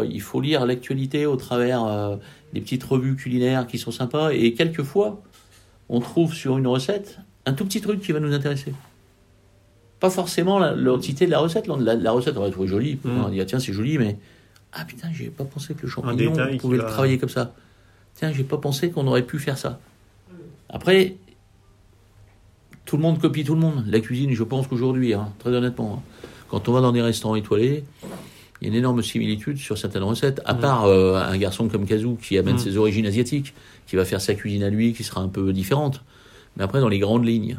euh, 0.00 0.06
il 0.10 0.20
faut 0.20 0.40
lire 0.40 0.66
l'actualité 0.66 1.26
au 1.26 1.36
travers 1.36 1.84
euh, 1.84 2.16
des 2.52 2.60
petites 2.60 2.84
revues 2.84 3.16
culinaires 3.16 3.66
qui 3.66 3.78
sont 3.78 3.90
sympas, 3.92 4.30
et 4.32 4.54
quelquefois, 4.54 5.20
on 5.88 6.00
trouve 6.00 6.34
sur 6.34 6.58
une 6.58 6.66
recette 6.66 7.18
un 7.46 7.52
tout 7.54 7.64
petit 7.64 7.80
truc 7.80 8.00
qui 8.00 8.12
va 8.12 8.20
nous 8.20 8.32
intéresser 8.32 8.72
pas 9.98 10.10
forcément 10.10 10.58
l'entité 10.58 11.26
de 11.26 11.30
la 11.30 11.38
recette. 11.38 11.68
La, 11.68 11.94
la 11.94 12.10
recette, 12.10 12.36
on 12.36 12.40
va 12.40 12.50
trouver 12.50 12.66
jolie. 12.66 12.98
Mm. 13.04 13.10
On 13.20 13.22
va 13.22 13.30
dire, 13.30 13.46
tiens, 13.46 13.60
c'est 13.60 13.72
joli, 13.72 13.98
mais. 13.98 14.16
Ah 14.72 14.84
putain, 14.84 15.08
j'ai 15.12 15.28
pas 15.30 15.44
pensé 15.44 15.74
que 15.74 15.82
le 15.82 15.88
champignon, 15.88 16.32
on 16.36 16.56
pouvait 16.56 16.78
le 16.78 16.82
va- 16.82 16.88
travailler 16.88 17.18
comme 17.18 17.28
ça. 17.28 17.52
Tiens, 18.16 18.32
j'ai 18.32 18.42
pas 18.42 18.56
pensé 18.58 18.90
qu'on 18.90 19.06
aurait 19.06 19.22
pu 19.22 19.38
faire 19.38 19.56
ça. 19.58 19.78
Après, 20.68 21.14
tout 22.92 22.98
le 22.98 23.02
monde 23.04 23.18
copie 23.18 23.42
tout 23.42 23.54
le 23.54 23.60
monde. 23.60 23.84
La 23.88 24.00
cuisine, 24.00 24.34
je 24.34 24.42
pense 24.44 24.66
qu'aujourd'hui, 24.66 25.14
hein, 25.14 25.30
très 25.38 25.48
honnêtement, 25.48 26.02
hein, 26.04 26.26
quand 26.50 26.68
on 26.68 26.72
va 26.72 26.82
dans 26.82 26.92
des 26.92 27.00
restaurants 27.00 27.36
étoilés, 27.36 27.84
il 28.60 28.64
y 28.64 28.66
a 28.66 28.68
une 28.68 28.78
énorme 28.78 29.02
similitude 29.02 29.56
sur 29.56 29.78
certaines 29.78 30.02
recettes, 30.02 30.42
à 30.44 30.52
Mm. 30.52 30.60
part 30.60 30.84
euh, 30.84 31.14
un 31.16 31.38
garçon 31.38 31.68
comme 31.68 31.86
Kazoo 31.86 32.18
qui 32.20 32.36
amène 32.36 32.56
Mm. 32.56 32.58
ses 32.58 32.76
origines 32.76 33.06
asiatiques, 33.06 33.54
qui 33.86 33.96
va 33.96 34.04
faire 34.04 34.20
sa 34.20 34.34
cuisine 34.34 34.62
à 34.62 34.68
lui, 34.68 34.92
qui 34.92 35.04
sera 35.04 35.22
un 35.22 35.28
peu 35.28 35.54
différente. 35.54 36.02
Mais 36.58 36.64
après, 36.64 36.80
dans 36.80 36.90
les 36.90 36.98
grandes 36.98 37.24
lignes 37.24 37.58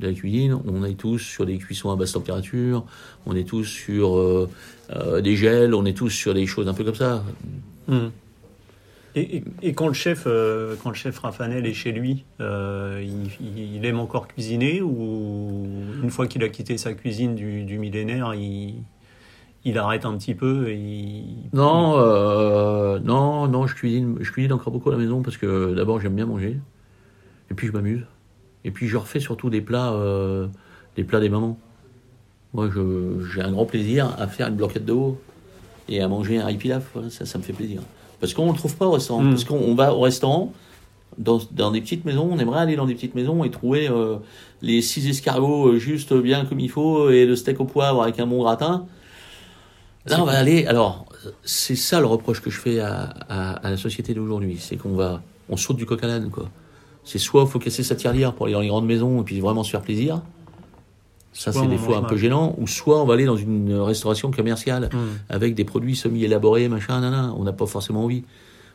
de 0.00 0.08
la 0.08 0.12
cuisine, 0.14 0.58
on 0.66 0.84
est 0.84 0.94
tous 0.94 1.18
sur 1.20 1.46
des 1.46 1.58
cuissons 1.58 1.92
à 1.92 1.94
basse 1.94 2.10
température, 2.10 2.84
on 3.24 3.36
est 3.36 3.44
tous 3.44 3.62
sur 3.64 4.18
euh, 4.18 4.50
euh, 4.90 5.20
des 5.20 5.36
gels, 5.36 5.74
on 5.74 5.84
est 5.84 5.96
tous 5.96 6.10
sur 6.10 6.34
des 6.34 6.46
choses 6.46 6.66
un 6.66 6.74
peu 6.74 6.82
comme 6.82 6.96
ça. 6.96 7.22
Hmm. 7.86 8.08
Et, 9.14 9.74
quand 9.74 9.88
le 9.88 9.92
chef, 9.92 10.24
euh, 10.26 10.74
quand 10.82 10.88
le 10.88 10.94
chef 10.94 11.18
Rafanel 11.18 11.66
est 11.66 11.74
chez 11.74 11.92
lui, 11.92 12.24
euh, 12.40 13.04
il, 13.40 13.84
aime 13.84 13.98
encore 13.98 14.26
cuisiner 14.26 14.80
ou 14.80 15.66
une 16.02 16.10
fois 16.10 16.26
qu'il 16.26 16.42
a 16.44 16.48
quitté 16.48 16.78
sa 16.78 16.94
cuisine 16.94 17.34
du, 17.34 17.78
millénaire, 17.78 18.32
il, 18.34 19.78
arrête 19.78 20.06
un 20.06 20.16
petit 20.16 20.34
peu 20.34 20.68
et 20.68 20.76
il... 20.76 21.50
Non, 21.52 21.98
euh, 21.98 23.00
non, 23.00 23.48
non, 23.48 23.66
je 23.66 23.74
cuisine, 23.74 24.16
je 24.20 24.30
cuisine 24.32 24.52
encore 24.54 24.72
beaucoup 24.72 24.88
à 24.88 24.92
la 24.92 24.98
maison 24.98 25.20
parce 25.20 25.36
que 25.36 25.74
d'abord 25.74 26.00
j'aime 26.00 26.14
bien 26.14 26.26
manger, 26.26 26.58
et 27.50 27.54
puis 27.54 27.66
je 27.66 27.72
m'amuse, 27.72 28.06
et 28.64 28.70
puis 28.70 28.88
je 28.88 28.96
refais 28.96 29.20
surtout 29.20 29.50
des 29.50 29.60
plats, 29.60 29.92
euh, 29.92 30.46
des 30.96 31.04
plats 31.04 31.20
des 31.20 31.28
mamans. 31.28 31.58
Moi, 32.54 32.70
j'ai 33.32 33.42
un 33.42 33.52
grand 33.52 33.66
plaisir 33.66 34.14
à 34.18 34.26
faire 34.26 34.48
une 34.48 34.56
blanquette 34.56 34.84
de 34.84 34.92
veau 34.92 35.20
et 35.88 36.00
à 36.00 36.08
manger 36.08 36.38
un 36.38 36.46
riz 36.46 36.56
pilaf. 36.56 36.90
voilà, 36.94 37.10
ça, 37.10 37.26
ça 37.26 37.38
me 37.38 37.42
fait 37.42 37.54
plaisir. 37.54 37.82
Parce 38.22 38.32
qu'on 38.32 38.46
ne 38.46 38.52
le 38.52 38.56
trouve 38.56 38.74
pas 38.76 38.86
au 38.86 38.92
restaurant. 38.92 39.20
Mm. 39.22 39.30
Parce 39.30 39.44
qu'on 39.44 39.58
on 39.58 39.74
va 39.74 39.92
au 39.94 40.00
restaurant, 40.00 40.52
dans, 41.18 41.40
dans 41.50 41.70
des 41.72 41.80
petites 41.82 42.04
maisons, 42.06 42.28
on 42.32 42.38
aimerait 42.38 42.60
aller 42.60 42.76
dans 42.76 42.86
des 42.86 42.94
petites 42.94 43.14
maisons 43.14 43.44
et 43.44 43.50
trouver 43.50 43.88
euh, 43.90 44.16
les 44.62 44.80
six 44.80 45.06
escargots 45.08 45.68
euh, 45.72 45.78
juste 45.78 46.14
bien 46.14 46.46
comme 46.46 46.60
il 46.60 46.70
faut 46.70 47.10
et 47.10 47.26
le 47.26 47.36
steak 47.36 47.60
au 47.60 47.64
poivre 47.66 48.00
avec 48.02 48.18
un 48.20 48.26
bon 48.26 48.42
gratin. 48.42 48.86
Là, 50.06 50.22
on 50.22 50.24
va 50.24 50.32
aller. 50.38 50.64
Alors, 50.66 51.04
c'est 51.44 51.76
ça 51.76 52.00
le 52.00 52.06
reproche 52.06 52.40
que 52.40 52.48
je 52.50 52.58
fais 52.58 52.80
à, 52.80 53.12
à- 53.28 53.52
à 53.66 53.70
la 53.70 53.76
société 53.76 54.14
d'aujourd'hui, 54.14 54.56
c'est 54.58 54.76
qu'on 54.76 54.94
va, 54.94 55.20
on 55.48 55.56
saute 55.56 55.76
du 55.76 55.84
coq 55.86 56.02
à 56.02 56.06
l'âne, 56.06 56.30
quoi. 56.30 56.48
C'est 57.04 57.18
soit 57.18 57.42
il 57.42 57.48
faut 57.48 57.58
casser 57.58 57.82
sa 57.82 57.96
tirelire 57.96 58.32
pour 58.32 58.46
aller 58.46 58.54
dans 58.54 58.60
les 58.60 58.68
grandes 58.68 58.86
maisons 58.86 59.20
et 59.20 59.24
puis 59.24 59.40
vraiment 59.40 59.64
se 59.64 59.70
faire 59.72 59.82
plaisir. 59.82 60.22
Ça, 61.32 61.52
c'est 61.52 61.66
des 61.66 61.78
fois 61.78 61.98
un 61.98 62.02
peu 62.02 62.16
gênant. 62.16 62.54
Ou 62.58 62.66
soit 62.66 63.00
on 63.00 63.06
va 63.06 63.14
aller 63.14 63.24
dans 63.24 63.36
une 63.36 63.72
restauration 63.74 64.30
commerciale 64.30 64.90
Hmm. 64.92 65.18
avec 65.28 65.54
des 65.54 65.64
produits 65.64 65.96
semi-élaborés, 65.96 66.68
machin, 66.68 67.00
nana. 67.00 67.32
On 67.36 67.44
n'a 67.44 67.52
pas 67.52 67.66
forcément 67.66 68.04
envie. 68.04 68.24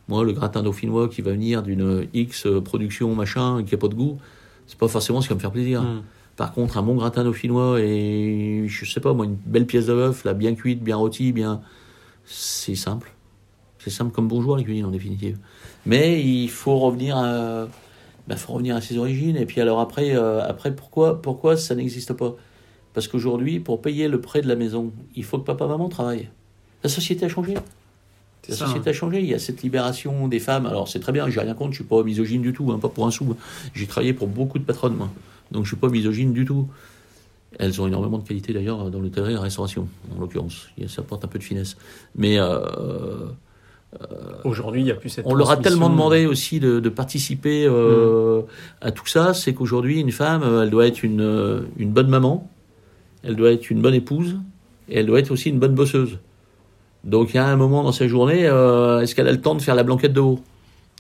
Moi, 0.08 0.24
le 0.24 0.32
gratin 0.32 0.64
dauphinois 0.64 1.10
qui 1.10 1.22
va 1.22 1.32
venir 1.32 1.62
d'une 1.62 2.08
X 2.14 2.48
production, 2.64 3.14
machin, 3.14 3.64
qui 3.64 3.74
n'a 3.74 3.78
pas 3.78 3.90
de 3.90 3.94
goût, 3.94 4.18
c'est 4.66 4.78
pas 4.78 4.88
forcément 4.88 5.22
ce 5.22 5.28
qui 5.28 5.34
va 5.34 5.36
me 5.36 5.42
faire 5.42 5.52
plaisir. 5.52 5.84
Mm. 5.84 6.04
Par 6.38 6.54
contre, 6.54 6.78
un 6.78 6.84
bon 6.84 6.96
gratin 6.96 7.24
dauphinois 7.24 7.80
et, 7.82 8.66
je 8.68 8.86
sais 8.86 9.00
pas 9.00 9.14
moi, 9.14 9.26
une 9.26 9.38
belle 9.46 9.66
pièce 9.66 9.88
de 9.88 9.94
bœuf, 9.94 10.24
là, 10.24 10.34
bien 10.34 10.56
cuite, 10.56 10.84
bien 10.84 10.96
rôtie, 10.96 11.32
bien. 11.32 11.62
C'est 12.26 12.76
simple. 12.76 13.14
C'est 13.80 13.90
simple 13.90 14.12
comme 14.12 14.28
bonjour 14.28 14.58
la 14.58 14.64
cuisine, 14.64 14.86
en 14.86 14.92
définitive. 14.92 15.38
Mais 15.86 16.22
il 16.22 16.50
faut 16.50 16.78
revenir 16.78 17.18
à, 17.18 17.68
bah, 18.28 18.36
faut 18.36 18.54
revenir 18.54 18.76
à 18.76 18.82
ses 18.82 18.98
origines. 18.98 19.38
Et 19.38 19.46
puis 19.46 19.62
alors 19.62 19.80
après, 19.80 20.16
euh, 20.16 20.42
après 20.48 20.76
pourquoi, 20.76 21.22
pourquoi 21.22 21.58
ça 21.58 21.76
n'existe 21.76 22.14
pas? 22.14 22.36
Parce 22.94 23.08
qu'aujourd'hui, 23.08 23.60
pour 23.60 23.82
payer 23.82 24.08
le 24.08 24.20
prêt 24.22 24.42
de 24.42 24.48
la 24.48 24.56
maison, 24.56 24.92
il 25.16 25.24
faut 25.24 25.38
que 25.38 25.46
papa-maman 25.46 25.90
travaille. 25.90 26.30
La 26.84 26.90
société 26.90 27.26
a 27.26 27.30
changé. 27.30 27.54
La 27.54 28.56
ça, 28.56 28.66
société 28.66 28.90
a 28.90 28.94
changé. 28.94 29.20
Il 29.20 29.28
y 29.28 29.34
a 29.34 29.40
cette 29.40 29.62
libération 29.62 30.28
des 30.28 30.40
femmes. 30.40 30.66
Alors 30.66 30.88
c'est 30.88 31.00
très 31.00 31.12
bien, 31.12 31.30
j'ai 31.30 31.40
rien 31.40 31.54
contre, 31.54 31.72
je 31.72 31.78
suis 31.78 31.84
pas 31.84 32.04
misogyne 32.04 32.42
du 32.42 32.54
tout, 32.54 32.72
hein, 32.72 32.80
pas 32.80 32.90
pour 32.90 33.06
un 33.06 33.12
sou. 33.12 33.36
J'ai 33.74 33.88
travaillé 33.88 34.14
pour 34.14 34.28
beaucoup 34.28 34.60
de 34.60 34.64
patronnes, 34.64 34.96
moi. 34.96 35.10
Donc 35.52 35.64
je 35.64 35.70
suis 35.70 35.78
pas 35.78 35.90
misogyne 35.90 36.34
du 36.34 36.46
tout. 36.46 36.68
Elles 37.60 37.82
ont 37.82 37.88
énormément 37.88 38.18
de 38.18 38.28
qualité 38.28 38.54
d'ailleurs 38.54 38.92
dans 38.92 39.00
l'hôtellerie 39.00 39.32
et 39.32 39.36
la 39.36 39.42
restauration, 39.42 39.88
en 40.16 40.20
l'occurrence. 40.20 40.68
Ça 40.88 41.02
apporte 41.02 41.24
un 41.24 41.28
peu 41.28 41.40
de 41.40 41.44
finesse. 41.44 41.78
Mais 42.16 42.38
euh, 42.38 43.26
Aujourd'hui, 44.44 44.82
il 44.82 44.84
n'y 44.84 44.92
a 44.92 44.96
plus 44.96 45.10
cette 45.10 45.26
on 45.26 45.34
leur 45.34 45.50
a 45.50 45.58
tellement 45.58 45.90
demandé 45.90 46.26
aussi 46.26 46.60
de, 46.60 46.80
de 46.80 46.90
participer 46.90 47.66
euh, 47.66 48.42
à 48.82 48.92
tout 48.92 49.08
ça, 49.08 49.34
c'est 49.34 49.54
qu'aujourd'hui, 49.54 50.00
une 50.00 50.12
femme, 50.12 50.44
euh, 50.44 50.64
elle 50.64 50.70
doit 50.70 50.88
être 50.88 51.04
une, 51.04 51.22
euh, 51.22 51.62
une 51.78 51.92
bonne 51.92 52.10
maman, 52.10 52.50
elle 53.24 53.36
doit 53.36 53.52
être 53.52 53.70
une 53.70 53.82
bonne 53.82 53.94
épouse, 53.94 54.38
et 54.90 55.00
elle 55.00 55.06
doit 55.06 55.20
être 55.20 55.32
aussi 55.32 55.50
une 55.50 55.60
bonne 55.60 55.74
bosseuse. 55.74 56.20
Donc, 57.04 57.34
il 57.34 57.38
y 57.38 57.40
a 57.40 57.46
un 57.46 57.56
moment 57.56 57.84
dans 57.84 57.94
sa 57.94 58.08
journée, 58.08 58.46
euh, 58.46 59.00
est-ce 59.02 59.16
qu'elle 59.16 59.28
a 59.28 59.32
le 59.32 59.42
temps 59.42 59.56
de 59.56 59.62
faire 59.62 59.76
la 59.76 59.84
blanquette 59.84 60.14
de 60.14 60.20
haut? 60.20 60.40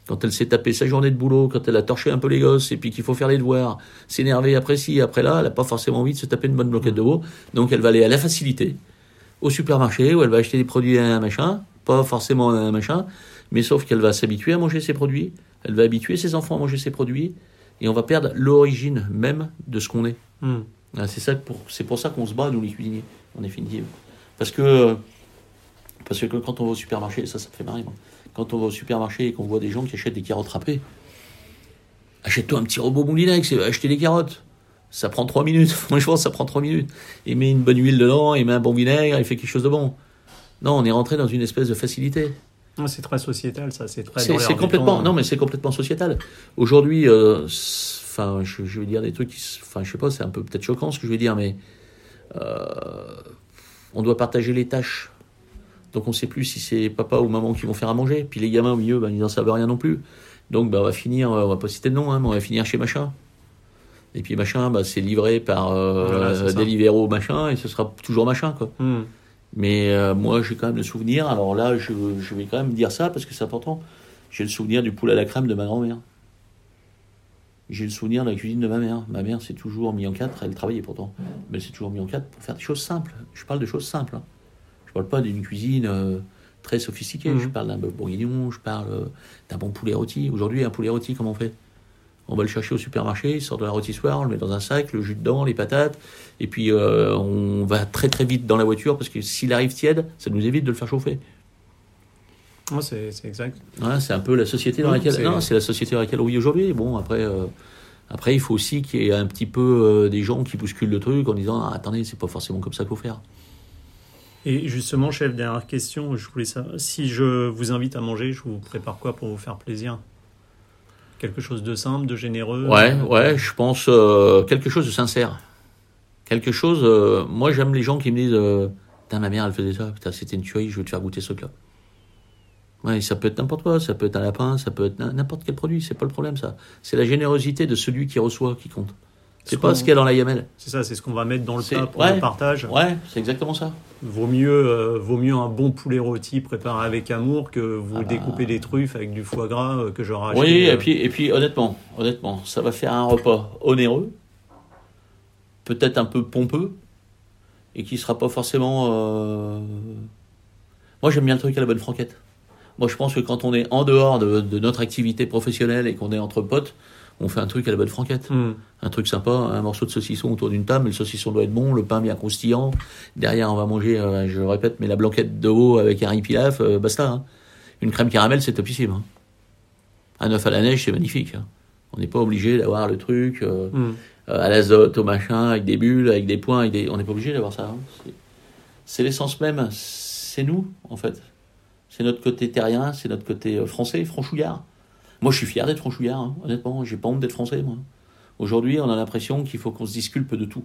Quand 0.08 0.24
elle 0.24 0.32
s'est 0.32 0.46
tapée 0.46 0.72
sa 0.72 0.86
journée 0.86 1.12
de 1.12 1.18
boulot, 1.18 1.50
quand 1.50 1.68
elle 1.68 1.76
a 1.76 1.84
torché 1.84 2.10
un 2.12 2.18
peu 2.18 2.30
les 2.30 2.40
gosses, 2.40 2.72
et 2.72 2.78
puis 2.78 2.92
qu'il 2.92 3.04
faut 3.04 3.14
faire 3.14 3.28
les 3.28 3.38
devoirs, 3.38 3.78
s'énerver 4.08 4.56
après 4.56 4.78
ci, 4.78 5.02
après 5.02 5.22
là, 5.22 5.36
elle 5.40 5.44
n'a 5.44 5.52
pas 5.52 5.66
forcément 5.66 6.00
envie 6.00 6.14
de 6.14 6.18
se 6.18 6.26
taper 6.26 6.48
une 6.48 6.56
bonne 6.56 6.70
blanquette 6.70 6.96
de 6.96 7.02
haut. 7.02 7.22
Donc, 7.54 7.74
elle 7.74 7.82
va 7.82 7.90
aller 7.90 8.04
à 8.04 8.08
la 8.08 8.18
facilité, 8.18 8.78
au 9.42 9.50
supermarché, 9.50 10.16
où 10.16 10.24
elle 10.24 10.30
va 10.30 10.38
acheter 10.38 10.58
des 10.58 10.64
produits 10.64 10.98
à 10.98 11.18
un 11.18 11.20
machin, 11.20 11.62
pas 11.88 12.04
forcément 12.04 12.50
un 12.52 12.72
machin, 12.72 13.06
mais 13.52 13.64
sauf 13.64 13.86
qu'elle 13.86 14.02
va 14.02 14.12
s'habituer 14.12 14.52
à 14.52 14.58
manger 14.58 14.82
ses 14.82 14.94
produits, 14.94 15.32
elle 15.64 15.74
va 15.74 15.84
habituer 15.84 16.18
ses 16.18 16.36
enfants 16.36 16.58
à 16.58 16.60
manger 16.60 16.78
ses 16.78 16.92
produits, 16.92 17.34
et 17.80 17.88
on 17.88 17.94
va 17.94 18.04
perdre 18.04 18.32
l'origine 18.36 19.08
même 19.10 19.50
de 19.68 19.80
ce 19.80 19.88
qu'on 19.88 20.06
est. 20.06 20.18
Mm. 20.42 20.58
Ah, 20.98 21.08
C'est 21.08 21.22
ça 21.22 21.34
pour, 21.36 21.58
c'est 21.70 21.86
pour 21.86 21.98
ça 21.98 22.10
qu'on 22.10 22.26
se 22.26 22.34
bat, 22.34 22.52
nous 22.52 22.62
les 22.62 22.70
cuisiniers, 22.70 23.04
en 23.38 23.42
définitive. 23.42 23.86
Parce 24.38 24.52
que, 24.52 24.98
parce 26.06 26.20
que 26.20 26.26
quand 26.26 26.60
on 26.60 26.66
va 26.66 26.72
au 26.72 26.76
supermarché, 26.76 27.26
ça, 27.26 27.40
ça 27.40 27.48
me 27.50 27.56
fait 27.56 27.64
marrer, 27.64 27.84
moi. 27.84 27.94
Quand 28.34 28.54
on 28.54 28.60
va 28.60 28.66
au 28.66 28.72
supermarché 28.72 29.28
et 29.28 29.34
qu'on 29.34 29.46
voit 29.46 29.60
des 29.60 29.72
gens 29.72 29.84
qui 29.84 29.96
achètent 29.96 30.14
des 30.14 30.22
carottes 30.22 30.50
râpées, 30.50 30.82
achète-toi 32.24 32.60
un 32.60 32.64
petit 32.64 32.82
robot 32.82 33.06
moulinex 33.06 33.50
et 33.54 33.56
va 33.56 33.66
acheter 33.66 33.88
des 33.88 33.98
carottes. 33.98 34.44
Ça 34.92 35.08
prend 35.08 35.26
trois 35.26 35.46
minutes, 35.46 35.72
franchement, 35.88 36.18
ça 36.18 36.32
prend 36.32 36.44
trois 36.44 36.62
minutes. 36.62 36.90
Il 37.26 37.38
met 37.38 37.50
une 37.50 37.62
bonne 37.62 37.78
huile 37.78 37.98
dedans, 37.98 38.36
il 38.36 38.46
met 38.46 38.54
un 38.54 38.60
bon 38.60 38.74
vinaigre, 38.74 39.18
il 39.18 39.24
fait 39.24 39.38
quelque 39.38 39.50
chose 39.50 39.64
de 39.64 39.70
bon. 39.70 39.94
Non, 40.62 40.78
on 40.78 40.86
est 40.86 40.92
rentré 40.92 41.18
dans 41.18 41.28
une 41.28 41.42
espèce 41.42 41.68
de 41.68 41.74
facilité. 41.74 42.34
Ouais, 42.78 42.88
C'est 42.88 43.02
très 43.02 43.18
sociétal, 43.18 43.72
ça. 43.72 43.88
C'est 43.88 44.04
très. 44.04 44.22
C'est 44.22 44.56
complètement, 44.56 44.98
temps. 44.98 45.04
non 45.04 45.14
mais 45.14 45.24
c'est 45.24 45.38
complètement 45.38 45.72
sociétal. 45.72 46.18
Aujourd'hui, 46.58 47.08
euh, 47.08 47.46
enfin, 47.46 48.42
je, 48.44 48.66
je 48.66 48.80
vais 48.80 48.86
dire 48.86 49.02
des 49.02 49.12
trucs, 49.12 49.32
enfin, 49.62 49.84
je 49.84 49.92
sais 49.92 49.98
pas, 49.98 50.12
c'est 50.12 50.24
un 50.24 50.30
peu 50.30 50.44
peut-être 50.44 50.64
choquant 50.64 50.92
ce 50.92 51.00
que 51.00 51.08
je 51.08 51.12
vais 51.12 51.18
dire, 51.18 51.36
mais 51.36 51.56
euh, 52.36 52.66
on 53.94 54.02
doit 54.02 54.18
partager 54.18 54.54
les 54.54 54.68
tâches. 54.68 55.12
Donc 55.94 56.08
on 56.08 56.14
sait 56.14 56.28
plus 56.28 56.44
si 56.44 56.60
c'est 56.60 56.90
papa 56.90 57.18
ou 57.18 57.30
maman 57.30 57.54
qui 57.54 57.66
vont 57.66 57.74
faire 57.74 57.90
à 57.90 57.94
manger. 57.94 58.28
Puis 58.30 58.40
les 58.40 58.52
gamins 58.52 58.74
au 58.74 58.76
milieu, 58.76 59.00
ben, 59.00 59.10
ils 59.10 59.20
n'en 59.20 59.30
savent 59.30 59.50
rien 59.50 59.68
non 59.68 59.78
plus. 59.78 60.00
Donc 60.52 60.70
ben, 60.70 60.80
on 60.80 60.84
va 60.84 60.92
finir, 60.92 61.32
euh, 61.32 61.46
on 61.46 61.50
va 61.50 61.58
pas 61.58 61.68
citer 61.68 61.90
de 61.90 61.96
nom, 61.96 62.12
hein, 62.12 62.20
mais 62.20 62.28
on 62.28 62.32
va 62.32 62.40
finir 62.40 62.66
chez 62.66 62.78
machin. 62.78 63.12
Et 64.14 64.22
puis 64.22 64.36
machin, 64.36 64.70
ben, 64.70 64.84
c'est 64.84 65.02
livré 65.02 65.40
par 65.40 65.72
euh, 65.72 66.08
Voilà. 66.08 66.54
Deliveroo 66.54 67.08
machin, 67.08 67.50
et 67.50 67.56
ce 67.56 67.68
sera 67.68 67.94
toujours 68.04 68.26
machin 68.26 68.54
quoi. 68.58 68.70
Mm. 68.80 69.02
Mais 69.56 69.92
euh, 69.92 70.14
moi, 70.14 70.42
j'ai 70.44 70.56
quand 70.56 70.68
même 70.68 70.76
le 70.76 70.84
souvenir. 70.84 71.28
Alors 71.28 71.56
là, 71.56 71.78
je, 71.78 71.92
je 72.20 72.36
vais 72.36 72.46
quand 72.46 72.58
même 72.58 72.74
dire 72.74 72.92
ça 72.92 73.10
parce 73.10 73.26
que 73.26 73.34
c'est 73.34 73.44
important. 73.44 73.82
J'ai 74.30 74.44
le 74.44 74.50
souvenir 74.50 74.84
du 74.84 74.92
poulet 74.92 75.14
à 75.14 75.16
la 75.16 75.26
crème 75.26 75.48
de 75.48 75.54
ma 75.54 75.66
grand-mère. 75.66 75.98
J'ai 77.70 77.84
le 77.86 77.90
souvenir 77.90 78.24
de 78.24 78.30
la 78.30 78.36
cuisine 78.36 78.60
de 78.60 78.68
ma 78.68 78.78
mère. 78.78 79.04
Ma 79.10 79.24
mère 79.24 79.42
s'est 79.42 79.54
toujours 79.54 79.94
mis 79.94 80.06
en 80.08 80.14
quatre. 80.14 80.44
Elle 80.44 80.54
travaillait 80.56 80.82
pourtant. 80.82 81.14
Mais 81.50 81.58
elle 81.58 81.62
s'est 81.62 81.72
toujours 81.72 81.92
mis 81.92 82.00
en 82.00 82.06
quatre 82.06 82.28
pour 82.28 82.42
faire 82.42 82.56
des 82.56 82.62
choses 82.62 82.82
simples. 82.82 83.14
Je 83.34 83.46
parle 83.46 83.60
de 83.60 83.66
choses 83.66 83.86
simples. 83.88 84.16
hein. 84.16 84.24
Je 84.86 84.94
parle 84.94 85.08
pas 85.08 85.22
d'une 85.22 85.42
cuisine 85.42 85.86
euh, 85.86 86.20
très 86.62 86.80
sophistiquée. 86.80 87.38
Je 87.38 87.48
parle 87.48 87.68
d'un 87.68 87.78
bœuf 87.78 87.94
bourguignon. 87.94 88.52
Je 88.52 88.60
parle 88.60 88.88
euh, 88.92 89.06
d'un 89.50 89.58
bon 89.58 89.72
poulet 89.72 89.94
rôti. 89.94 90.30
Aujourd'hui, 90.30 90.64
un 90.64 90.70
poulet 90.70 90.90
rôti, 90.90 91.14
comment 91.14 91.32
on 91.32 91.36
fait? 91.36 91.54
On 92.30 92.36
va 92.36 92.44
le 92.44 92.50
chercher 92.50 92.76
au 92.76 92.78
supermarché. 92.78 93.36
Il 93.36 93.42
sort 93.42 93.58
de 93.58 93.66
la 93.66 93.72
rôtissoire. 93.72 94.20
On 94.20 94.24
le 94.24 94.30
met 94.30 94.38
dans 94.38 94.52
un 94.52 94.60
sac, 94.60 94.94
le 94.94 95.02
jus 95.02 95.16
dedans, 95.16 95.46
les 95.46 95.54
patates. 95.54 95.98
Et 96.40 96.48
puis, 96.48 96.72
euh, 96.72 97.16
on 97.16 97.66
va 97.66 97.86
très 97.86 98.10
très 98.10 98.26
vite 98.26 98.46
dans 98.46 98.58
la 98.58 98.64
voiture 98.64 98.98
parce 98.98 99.10
que 99.10 99.22
s'il 99.22 99.54
arrive 99.54 99.74
tiède, 99.74 100.06
ça 100.18 100.30
nous 100.30 100.46
évite 100.46 100.64
de 100.64 100.72
le 100.72 100.76
faire 100.76 100.88
chauffer. 100.88 101.20
Ouais, 102.72 102.82
c'est 102.82 103.26
exact. 103.26 103.58
C'est 104.00 104.14
un 104.14 104.20
peu 104.20 104.36
la 104.36 104.46
société 104.46 104.82
dans 104.82 104.92
laquelle. 104.92 105.22
Non, 105.24 105.40
c'est 105.40 105.54
la 105.54 105.62
société 105.62 105.96
dans 105.96 106.02
laquelle 106.02 106.20
on 106.20 106.26
vit 106.26 106.38
aujourd'hui. 106.38 106.74
Bon, 106.74 106.98
après, 106.98 107.22
euh, 107.22 107.46
après, 108.10 108.36
il 108.36 108.40
faut 108.40 108.54
aussi 108.54 108.82
qu'il 108.82 109.04
y 109.04 109.08
ait 109.08 109.14
un 109.14 109.26
petit 109.26 109.46
peu 109.46 109.62
euh, 110.06 110.10
des 110.10 110.22
gens 110.22 110.44
qui 110.44 110.58
bousculent 110.58 110.90
le 110.90 111.00
truc 111.00 111.28
en 111.30 111.34
disant 111.34 111.62
ah, 111.62 111.74
attendez, 111.74 112.04
c'est 112.04 112.20
pas 112.20 112.28
forcément 112.28 112.60
comme 112.60 112.74
ça 112.74 112.84
qu'il 112.84 112.90
faut 112.90 112.96
faire. 112.98 113.22
Et 114.46 114.68
justement, 114.68 115.12
chef, 115.12 115.36
dernière 115.36 115.66
question, 115.66 116.16
je 116.16 116.30
voulais 116.30 116.46
savoir, 116.46 116.80
si 116.80 117.08
je 117.08 117.48
vous 117.48 117.72
invite 117.72 117.96
à 117.96 118.02
manger, 118.02 118.32
je 118.32 118.44
vous 118.44 118.60
prépare 118.60 118.98
quoi 118.98 119.16
pour 119.16 119.30
vous 119.30 119.38
faire 119.38 119.58
plaisir? 119.58 120.00
Quelque 121.20 121.42
chose 121.42 121.64
de 121.64 121.76
simple, 121.76 122.06
de 122.06 122.16
généreux 122.16 122.68
Ouais, 122.68 122.94
ouais, 123.02 123.38
je 123.38 123.54
pense 123.54 123.88
euh, 123.90 124.44
quelque 124.44 124.70
chose 124.70 124.86
de 124.86 124.92
sincère. 124.92 125.40
Quelque 126.26 126.52
chose. 126.52 126.82
euh, 126.84 127.26
moi, 127.28 127.52
j'aime 127.52 127.74
les 127.74 127.82
gens 127.84 127.98
qui 127.98 128.12
me 128.12 128.18
disent 128.18 128.34
euh, 128.34 128.68
Putain, 129.04 129.20
ma 129.20 129.30
mère, 129.30 129.46
elle 129.46 129.54
faisait 129.54 129.74
ça. 129.74 129.92
Putain, 129.92 130.12
c'était 130.12 130.36
une 130.36 130.42
tuerie, 130.44 130.70
je 130.70 130.78
veux 130.78 130.84
te 130.84 130.90
faire 130.90 131.02
goûter 131.02 131.22
ce 131.22 131.28
truc-là. 131.28 131.50
Ouais, 132.84 133.02
ça 133.02 133.16
peut 133.16 133.28
être 133.30 133.38
n'importe 133.40 133.64
quoi. 133.64 133.80
Ça 133.80 133.96
peut 133.96 134.06
être 134.06 134.16
un 134.18 134.22
lapin, 134.22 134.58
ça 134.58 134.70
peut 134.70 134.86
être 134.86 135.00
n'importe 135.00 135.44
quel 135.46 135.56
produit. 135.56 135.82
C'est 135.82 135.94
pas 135.96 136.06
le 136.06 136.12
problème, 136.12 136.38
ça. 136.38 136.58
C'est 136.84 136.98
la 136.98 137.06
générosité 137.06 137.66
de 137.66 137.76
celui 137.76 138.06
qui 138.08 138.20
reçoit 138.20 138.56
qui 138.56 138.70
compte. 138.70 138.94
C'est 139.50 139.56
Ce 139.56 139.62
pas 139.62 139.74
ce 139.74 139.80
qu'il 139.80 139.90
y 139.90 139.92
a 139.94 139.96
dans 139.96 140.04
la 140.04 140.14
gamelle. 140.14 140.46
C'est 140.58 140.70
ça, 140.70 140.84
c'est 140.84 140.94
ce 140.94 141.02
qu'on 141.02 141.14
va 141.14 141.24
mettre 141.26 141.46
dans 141.46 141.58
le 141.58 141.64
plat 141.64 141.88
pour 141.88 142.02
ouais. 142.02 142.16
le 142.16 142.20
partage. 142.20 142.66
Ouais, 142.66 142.98
c'est 143.10 143.20
exactement 143.20 143.54
ça. 143.54 143.72
Vaut 144.04 144.28
mieux, 144.28 144.50
euh, 144.52 145.00
vaut 145.00 145.18
mieux 145.18 145.34
un 145.34 145.48
bon 145.50 145.72
poulet 145.72 146.00
rôti 146.00 146.42
préparé 146.42 146.86
avec 146.86 147.10
amour 147.12 147.50
que 147.50 147.60
vous 147.60 147.96
Ah 147.98 148.00
bah. 148.02 148.06
découpez 148.06 148.46
des 148.46 148.60
truffes 148.60 148.96
avec 148.96 149.14
du 149.14 149.24
foie 149.24 149.48
gras 149.48 149.78
euh, 149.78 149.92
que 149.92 150.04
j'aurais 150.04 150.32
acheté. 150.34 150.42
Oui, 150.42 150.70
euh, 150.70 150.74
et 150.74 150.78
puis, 150.78 150.92
et 150.92 151.10
puis 151.10 151.32
honnêtement, 151.32 151.78
honnêtement, 151.98 152.42
ça 152.46 152.62
va 152.62 152.72
faire 152.72 152.94
un 152.94 153.06
repas 153.06 153.50
onéreux, 153.62 154.12
peut-être 155.66 155.98
un 155.98 156.06
peu 156.06 156.24
pompeux, 156.24 156.72
et 157.76 157.84
qui 157.84 157.98
sera 157.98 158.18
pas 158.18 158.30
forcément. 158.30 158.88
euh, 158.92 159.60
Moi, 161.02 161.12
j'aime 161.12 161.26
bien 161.26 161.36
le 161.36 161.40
truc 161.40 161.58
à 161.58 161.62
la 161.62 161.66
bonne 161.68 161.80
franquette. 161.80 162.18
Moi, 162.80 162.88
je 162.88 162.96
pense 162.96 163.16
que 163.16 163.20
quand 163.20 163.44
on 163.44 163.54
est 163.54 163.66
en 163.72 163.84
dehors 163.84 164.20
de, 164.20 164.42
de 164.42 164.60
notre 164.60 164.82
activité 164.82 165.26
professionnelle 165.26 165.88
et 165.88 165.96
qu'on 165.96 166.12
est 166.12 166.20
entre 166.20 166.42
potes, 166.42 166.76
on 167.20 167.28
fait 167.30 167.40
un 167.40 167.48
truc 167.48 167.68
à 167.68 167.72
la 167.72 167.78
bonne 167.78 167.88
franquette. 167.88 168.30
hum, 168.30 168.56
Un 168.82 168.90
truc 168.90 169.08
sympa, 169.08 169.32
un 169.32 169.62
morceau 169.62 169.86
de 169.86 169.92
saucisson 169.92 170.32
autour 170.32 170.50
d'une 170.50 170.66
table, 170.66 170.86
le 170.88 170.92
saucisson 170.94 171.32
doit 171.32 171.44
être 171.44 171.54
bon, 171.54 171.74
le 171.74 171.84
pain 171.84 172.00
bien 172.02 172.16
croustillant. 172.16 172.72
Derrière, 173.16 173.52
on 173.52 173.56
va 173.56 173.66
manger, 173.66 174.00
euh, 174.00 174.28
je 174.28 174.40
le 174.40 174.48
répète, 174.48 174.76
mais 174.80 174.88
la 174.88 174.96
blanquette 174.96 175.40
de 175.40 175.50
veau 175.50 175.80
avec 175.80 176.04
un 176.04 176.10
riz 176.10 176.22
pilaf, 176.22 176.62
euh, 176.62 176.78
basta. 176.80 177.10
hein. 177.10 177.24
Une 177.82 177.92
crème 177.92 178.10
caramel, 178.10 178.42
c'est 178.42 178.54
topissime. 178.54 178.92
hein. 178.92 179.04
Un 180.20 180.32
œuf 180.32 180.46
à 180.48 180.50
la 180.50 180.62
neige, 180.62 180.84
c'est 180.86 180.92
magnifique. 180.92 181.34
hein. 181.36 181.46
On 181.94 182.00
n'est 182.00 182.08
pas 182.08 182.20
obligé 182.20 182.58
d'avoir 182.58 182.88
le 182.88 182.98
truc 182.98 183.42
euh, 183.44 183.70
euh, 184.30 184.40
à 184.42 184.50
l'azote, 184.50 184.98
au 184.98 185.04
machin, 185.04 185.50
avec 185.52 185.64
des 185.66 185.78
bulles, 185.78 186.10
avec 186.10 186.26
des 186.26 186.38
points, 186.38 186.60
avec 186.62 186.72
des... 186.72 186.90
on 186.90 186.98
n'est 186.98 187.04
pas 187.04 187.12
obligé 187.14 187.34
d'avoir 187.34 187.54
ça. 187.54 187.74
C'est- 188.86 189.04
l'essence 189.04 189.40
même, 189.42 189.68
c'est 189.72 190.44
nous, 190.44 190.68
en 190.90 190.98
fait. 190.98 191.22
C'est 191.90 192.04
notre 192.04 192.22
côté 192.22 192.52
terrien, 192.52 192.94
c'est 192.94 193.10
notre 193.10 193.24
côté 193.26 193.66
français, 193.66 194.04
franchouillard. 194.06 194.64
Moi, 195.22 195.32
je 195.32 195.38
suis 195.38 195.48
fier 195.48 195.66
d'être 195.66 195.80
franchouillard, 195.80 196.20
hein, 196.20 196.36
honnêtement. 196.44 196.84
J'ai 196.84 196.98
pas 196.98 197.10
honte 197.10 197.20
d'être 197.20 197.32
français, 197.32 197.62
moi. 197.62 197.78
Aujourd'hui, 198.40 198.80
on 198.80 198.90
a 198.90 198.96
l'impression 198.96 199.44
qu'il 199.44 199.60
faut 199.60 199.72
qu'on 199.72 199.86
se 199.86 199.94
disculpe 199.94 200.36
de 200.36 200.46
tout. 200.46 200.64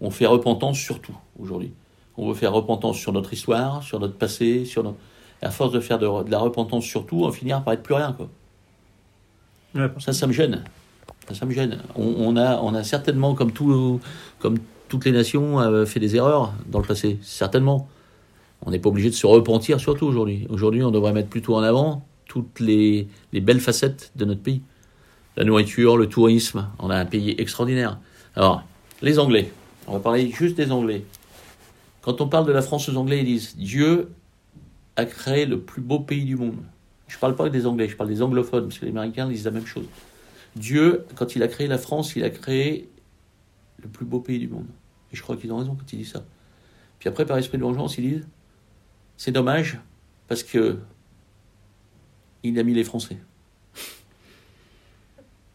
On 0.00 0.10
fait 0.10 0.26
repentance 0.26 0.78
sur 0.78 1.00
tout, 1.00 1.16
aujourd'hui. 1.38 1.72
On 2.16 2.28
veut 2.28 2.34
faire 2.34 2.52
repentance 2.52 2.96
sur 2.96 3.12
notre 3.12 3.32
histoire, 3.32 3.82
sur 3.82 4.00
notre 4.00 4.16
passé, 4.16 4.64
sur 4.64 4.82
notre... 4.82 4.96
Et 5.42 5.46
à 5.46 5.50
force 5.50 5.72
de 5.72 5.80
faire 5.80 5.98
de, 5.98 6.24
de 6.24 6.30
la 6.30 6.38
repentance 6.38 6.84
sur 6.84 7.06
tout, 7.06 7.22
on 7.22 7.26
va 7.28 7.32
finir 7.32 7.62
par 7.62 7.74
être 7.74 7.82
plus 7.82 7.94
rien, 7.94 8.12
quoi. 8.12 8.28
Ouais, 9.74 9.88
Ça, 9.98 10.12
ça 10.12 10.26
me 10.26 10.32
gêne. 10.32 10.64
Ça, 11.28 11.34
ça 11.34 11.46
me 11.46 11.52
gêne. 11.52 11.78
On, 11.96 12.14
on 12.18 12.36
a, 12.36 12.60
on 12.60 12.74
a 12.74 12.82
certainement, 12.82 13.34
comme, 13.34 13.52
tout, 13.52 14.00
comme 14.38 14.58
toutes 14.88 15.04
les 15.04 15.12
nations, 15.12 15.60
euh, 15.60 15.86
fait 15.86 16.00
des 16.00 16.16
erreurs 16.16 16.52
dans 16.66 16.80
le 16.80 16.86
passé. 16.86 17.18
Certainement. 17.22 17.88
On 18.66 18.70
n'est 18.70 18.78
pas 18.78 18.88
obligé 18.88 19.10
de 19.10 19.14
se 19.14 19.26
repentir, 19.26 19.78
surtout 19.78 20.06
aujourd'hui. 20.06 20.46
Aujourd'hui, 20.50 20.82
on 20.82 20.90
devrait 20.90 21.12
mettre 21.12 21.28
plutôt 21.28 21.54
en 21.54 21.62
avant 21.62 22.04
toutes 22.26 22.60
les, 22.60 23.08
les 23.32 23.40
belles 23.40 23.60
facettes 23.60 24.12
de 24.16 24.24
notre 24.24 24.42
pays. 24.42 24.62
La 25.36 25.44
nourriture, 25.44 25.96
le 25.96 26.08
tourisme. 26.08 26.68
On 26.78 26.90
a 26.90 26.96
un 26.96 27.06
pays 27.06 27.34
extraordinaire. 27.38 27.98
Alors, 28.36 28.64
les 29.02 29.18
Anglais. 29.18 29.50
On 29.86 29.92
va 29.94 30.00
parler 30.00 30.30
juste 30.30 30.56
des 30.56 30.70
Anglais. 30.70 31.04
Quand 32.02 32.20
on 32.20 32.28
parle 32.28 32.46
de 32.46 32.52
la 32.52 32.62
France 32.62 32.88
aux 32.88 32.96
Anglais, 32.96 33.20
ils 33.20 33.26
disent 33.26 33.56
Dieu 33.56 34.10
a 34.96 35.04
créé 35.04 35.46
le 35.46 35.60
plus 35.60 35.82
beau 35.82 36.00
pays 36.00 36.24
du 36.24 36.36
monde. 36.36 36.56
Je 37.08 37.18
parle 37.18 37.36
pas 37.36 37.48
des 37.48 37.66
Anglais, 37.66 37.88
je 37.88 37.96
parle 37.96 38.08
des 38.08 38.22
anglophones, 38.22 38.64
parce 38.64 38.78
que 38.78 38.84
les 38.84 38.90
Américains 38.90 39.28
disent 39.28 39.44
la 39.44 39.50
même 39.50 39.66
chose. 39.66 39.86
Dieu, 40.56 41.04
quand 41.16 41.36
il 41.36 41.42
a 41.42 41.48
créé 41.48 41.66
la 41.66 41.78
France, 41.78 42.14
il 42.16 42.24
a 42.24 42.30
créé 42.30 42.88
le 43.82 43.88
plus 43.88 44.04
beau 44.04 44.20
pays 44.20 44.38
du 44.38 44.48
monde. 44.48 44.66
Et 45.12 45.16
je 45.16 45.22
crois 45.22 45.36
qu'ils 45.36 45.52
ont 45.52 45.58
raison 45.58 45.74
quand 45.74 45.92
ils 45.92 45.98
disent 45.98 46.12
ça. 46.12 46.24
Puis 46.98 47.08
après, 47.08 47.26
par 47.26 47.36
esprit 47.38 47.58
de 47.58 47.62
vengeance, 47.62 47.98
ils 47.98 48.08
disent 48.08 48.26
c'est 49.16 49.32
dommage 49.32 49.78
parce 50.28 50.42
que 50.42 50.78
il 52.44 52.58
a 52.58 52.62
mis 52.62 52.74
les 52.74 52.84
Français. 52.84 53.16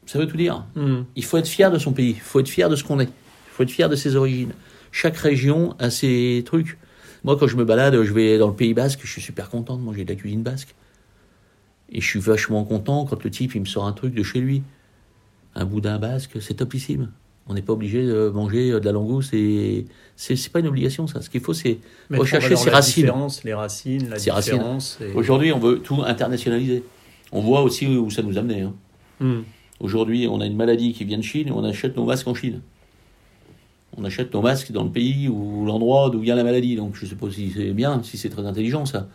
Ça 0.05 0.17
veut 0.17 0.27
tout 0.27 0.37
dire. 0.37 0.65
Hmm. 0.75 1.03
Il 1.15 1.23
faut 1.23 1.37
être 1.37 1.47
fier 1.47 1.71
de 1.71 1.77
son 1.77 1.93
pays, 1.93 2.11
il 2.11 2.19
faut 2.19 2.39
être 2.39 2.49
fier 2.49 2.69
de 2.69 2.75
ce 2.75 2.83
qu'on 2.83 2.99
est, 2.99 3.05
il 3.05 3.51
faut 3.51 3.63
être 3.63 3.69
fier 3.69 3.89
de 3.89 3.95
ses 3.95 4.15
origines. 4.15 4.53
Chaque 4.91 5.17
région 5.17 5.75
a 5.77 5.91
ses 5.91 6.43
trucs. 6.45 6.77
Moi, 7.23 7.37
quand 7.37 7.47
je 7.47 7.55
me 7.55 7.63
balade, 7.63 8.01
je 8.01 8.13
vais 8.13 8.37
dans 8.39 8.47
le 8.47 8.55
Pays 8.55 8.73
Basque, 8.73 9.01
je 9.03 9.11
suis 9.11 9.21
super 9.21 9.49
content 9.49 9.77
de 9.77 9.83
manger 9.83 10.03
de 10.03 10.09
la 10.09 10.15
cuisine 10.15 10.41
basque. 10.41 10.73
Et 11.91 12.01
je 12.01 12.05
suis 12.05 12.19
vachement 12.19 12.63
content 12.63 13.05
quand 13.05 13.23
le 13.23 13.29
type 13.29 13.53
il 13.55 13.61
me 13.61 13.65
sort 13.65 13.85
un 13.85 13.93
truc 13.93 14.13
de 14.13 14.23
chez 14.23 14.39
lui. 14.39 14.63
Un 15.53 15.65
boudin 15.65 15.99
basque, 15.99 16.41
c'est 16.41 16.55
topissime. 16.55 17.11
On 17.51 17.55
n'est 17.55 17.63
pas 17.63 17.73
obligé 17.73 18.05
de 18.05 18.29
manger 18.29 18.69
de 18.71 18.77
la 18.85 18.91
langouste 18.91 19.33
et 19.33 19.85
c'est 20.15 20.35
c'est 20.35 20.51
pas 20.51 20.59
une 20.59 20.67
obligation 20.67 21.07
ça. 21.07 21.19
Ce 21.21 21.29
qu'il 21.31 21.41
faut 21.41 21.53
c'est 21.53 21.79
rechercher 22.11 22.55
ses 22.55 22.69
racines. 22.69 23.11
les 23.43 23.53
racines, 23.53 24.07
la 24.09 24.19
Ses 24.19 24.29
racines. 24.29 24.53
différence. 24.53 24.99
et- 25.01 25.13
Aujourd'hui, 25.15 25.51
on 25.51 25.57
veut 25.59 25.79
tout 25.79 26.01
internationaliser. 26.05 26.83
On 27.31 27.41
voit 27.41 27.61
aussi 27.63 27.87
où 27.87 28.09
ça 28.11 28.21
nous 28.21 28.37
a 28.37 28.41
amené. 28.41 28.61
hein. 28.61 28.73
Hmm. 29.19 29.41
Aujourd'hui, 29.79 30.27
on 30.27 30.39
a 30.41 30.45
une 30.45 30.55
maladie 30.55 30.93
qui 30.93 31.05
vient 31.05 31.17
de 31.17 31.23
Chine 31.23 31.47
et 31.47 31.51
on 31.51 31.63
achète 31.63 31.97
nos 31.97 32.05
masques 32.05 32.27
en 32.27 32.35
Chine. 32.35 32.61
On 33.97 34.03
achète 34.03 34.31
nos 34.33 34.41
masques 34.41 34.71
dans 34.71 34.83
le 34.83 34.91
pays 34.91 35.27
ou 35.27 35.65
l'endroit 35.65 36.09
d'où 36.11 36.19
vient 36.19 36.35
la 36.35 36.43
maladie. 36.43 36.75
Donc 36.75 36.95
je 36.95 37.05
ne 37.05 37.09
sais 37.09 37.15
pas 37.15 37.31
si 37.31 37.51
c'est 37.51 37.71
bien, 37.71 38.01
si 38.03 38.17
c'est 38.17 38.29
très 38.29 38.45
intelligent 38.45 38.85
ça. 38.85 39.07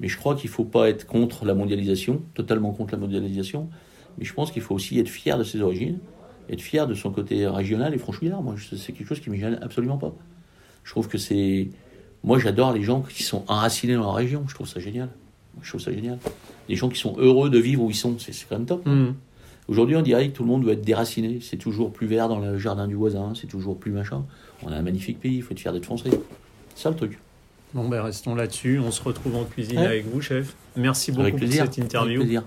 Mais 0.00 0.08
je 0.08 0.16
crois 0.18 0.34
qu'il 0.36 0.50
ne 0.50 0.54
faut 0.54 0.64
pas 0.64 0.88
être 0.90 1.06
contre 1.06 1.44
la 1.46 1.54
mondialisation, 1.54 2.20
totalement 2.34 2.72
contre 2.72 2.92
la 2.92 2.98
mondialisation. 3.00 3.68
Mais 4.18 4.24
je 4.24 4.34
pense 4.34 4.50
qu'il 4.52 4.62
faut 4.62 4.74
aussi 4.74 4.98
être 4.98 5.08
fier 5.08 5.38
de 5.38 5.44
ses 5.44 5.60
origines, 5.60 5.98
être 6.50 6.60
fier 6.62 6.86
de 6.86 6.94
son 6.94 7.10
côté 7.10 7.46
régional 7.46 7.94
et 7.94 7.98
franchouillard. 7.98 8.42
Moi, 8.42 8.54
c'est 8.76 8.92
quelque 8.92 9.06
chose 9.08 9.20
qui 9.20 9.30
ne 9.30 9.34
me 9.36 9.40
gêne 9.40 9.58
absolument 9.62 9.98
pas. 9.98 10.14
Je 10.84 10.90
trouve 10.90 11.08
que 11.08 11.18
c'est. 11.18 11.68
Moi, 12.24 12.38
j'adore 12.38 12.72
les 12.72 12.82
gens 12.82 13.02
qui 13.02 13.22
sont 13.22 13.44
enracinés 13.48 13.94
dans 13.94 14.02
leur 14.02 14.14
région. 14.14 14.44
Je 14.48 14.54
trouve 14.54 14.66
ça 14.68 14.80
génial. 14.80 15.08
Je 15.62 15.68
trouve 15.68 15.80
ça 15.80 15.92
génial. 15.92 16.18
Les 16.68 16.76
gens 16.76 16.88
qui 16.88 16.98
sont 16.98 17.16
heureux 17.18 17.50
de 17.50 17.58
vivre 17.58 17.82
où 17.82 17.90
ils 17.90 17.96
sont, 17.96 18.16
c'est 18.18 18.32
quand 18.48 18.56
même 18.56 18.66
top. 18.66 18.86
Hmm. 18.86 19.12
Aujourd'hui, 19.68 19.96
on 19.96 20.02
dirait 20.02 20.28
que 20.28 20.34
tout 20.34 20.42
le 20.44 20.48
monde 20.48 20.64
veut 20.64 20.72
être 20.72 20.82
déraciné. 20.84 21.40
C'est 21.42 21.56
toujours 21.58 21.92
plus 21.92 22.06
vert 22.06 22.28
dans 22.28 22.38
le 22.38 22.58
jardin 22.58 22.88
du 22.88 22.94
voisin, 22.94 23.32
c'est 23.38 23.46
toujours 23.46 23.76
plus 23.78 23.90
machin. 23.92 24.24
On 24.62 24.72
a 24.72 24.76
un 24.76 24.82
magnifique 24.82 25.20
pays, 25.20 25.36
il 25.36 25.42
faut 25.42 25.52
être 25.52 25.60
fier 25.60 25.72
d'être 25.72 25.84
français. 25.84 26.10
C'est 26.74 26.82
ça 26.84 26.90
le 26.90 26.96
truc. 26.96 27.18
Bon, 27.74 27.86
ben 27.86 28.00
restons 28.00 28.34
là-dessus. 28.34 28.78
On 28.78 28.90
se 28.90 29.02
retrouve 29.02 29.36
en 29.36 29.44
cuisine 29.44 29.78
Ouais. 29.78 29.86
avec 29.86 30.06
vous, 30.06 30.22
chef. 30.22 30.54
Merci 30.74 31.12
beaucoup 31.12 31.36
pour 31.36 31.48
cette 31.52 31.76
interview. 31.78 32.16
Avec 32.16 32.18
plaisir. 32.20 32.44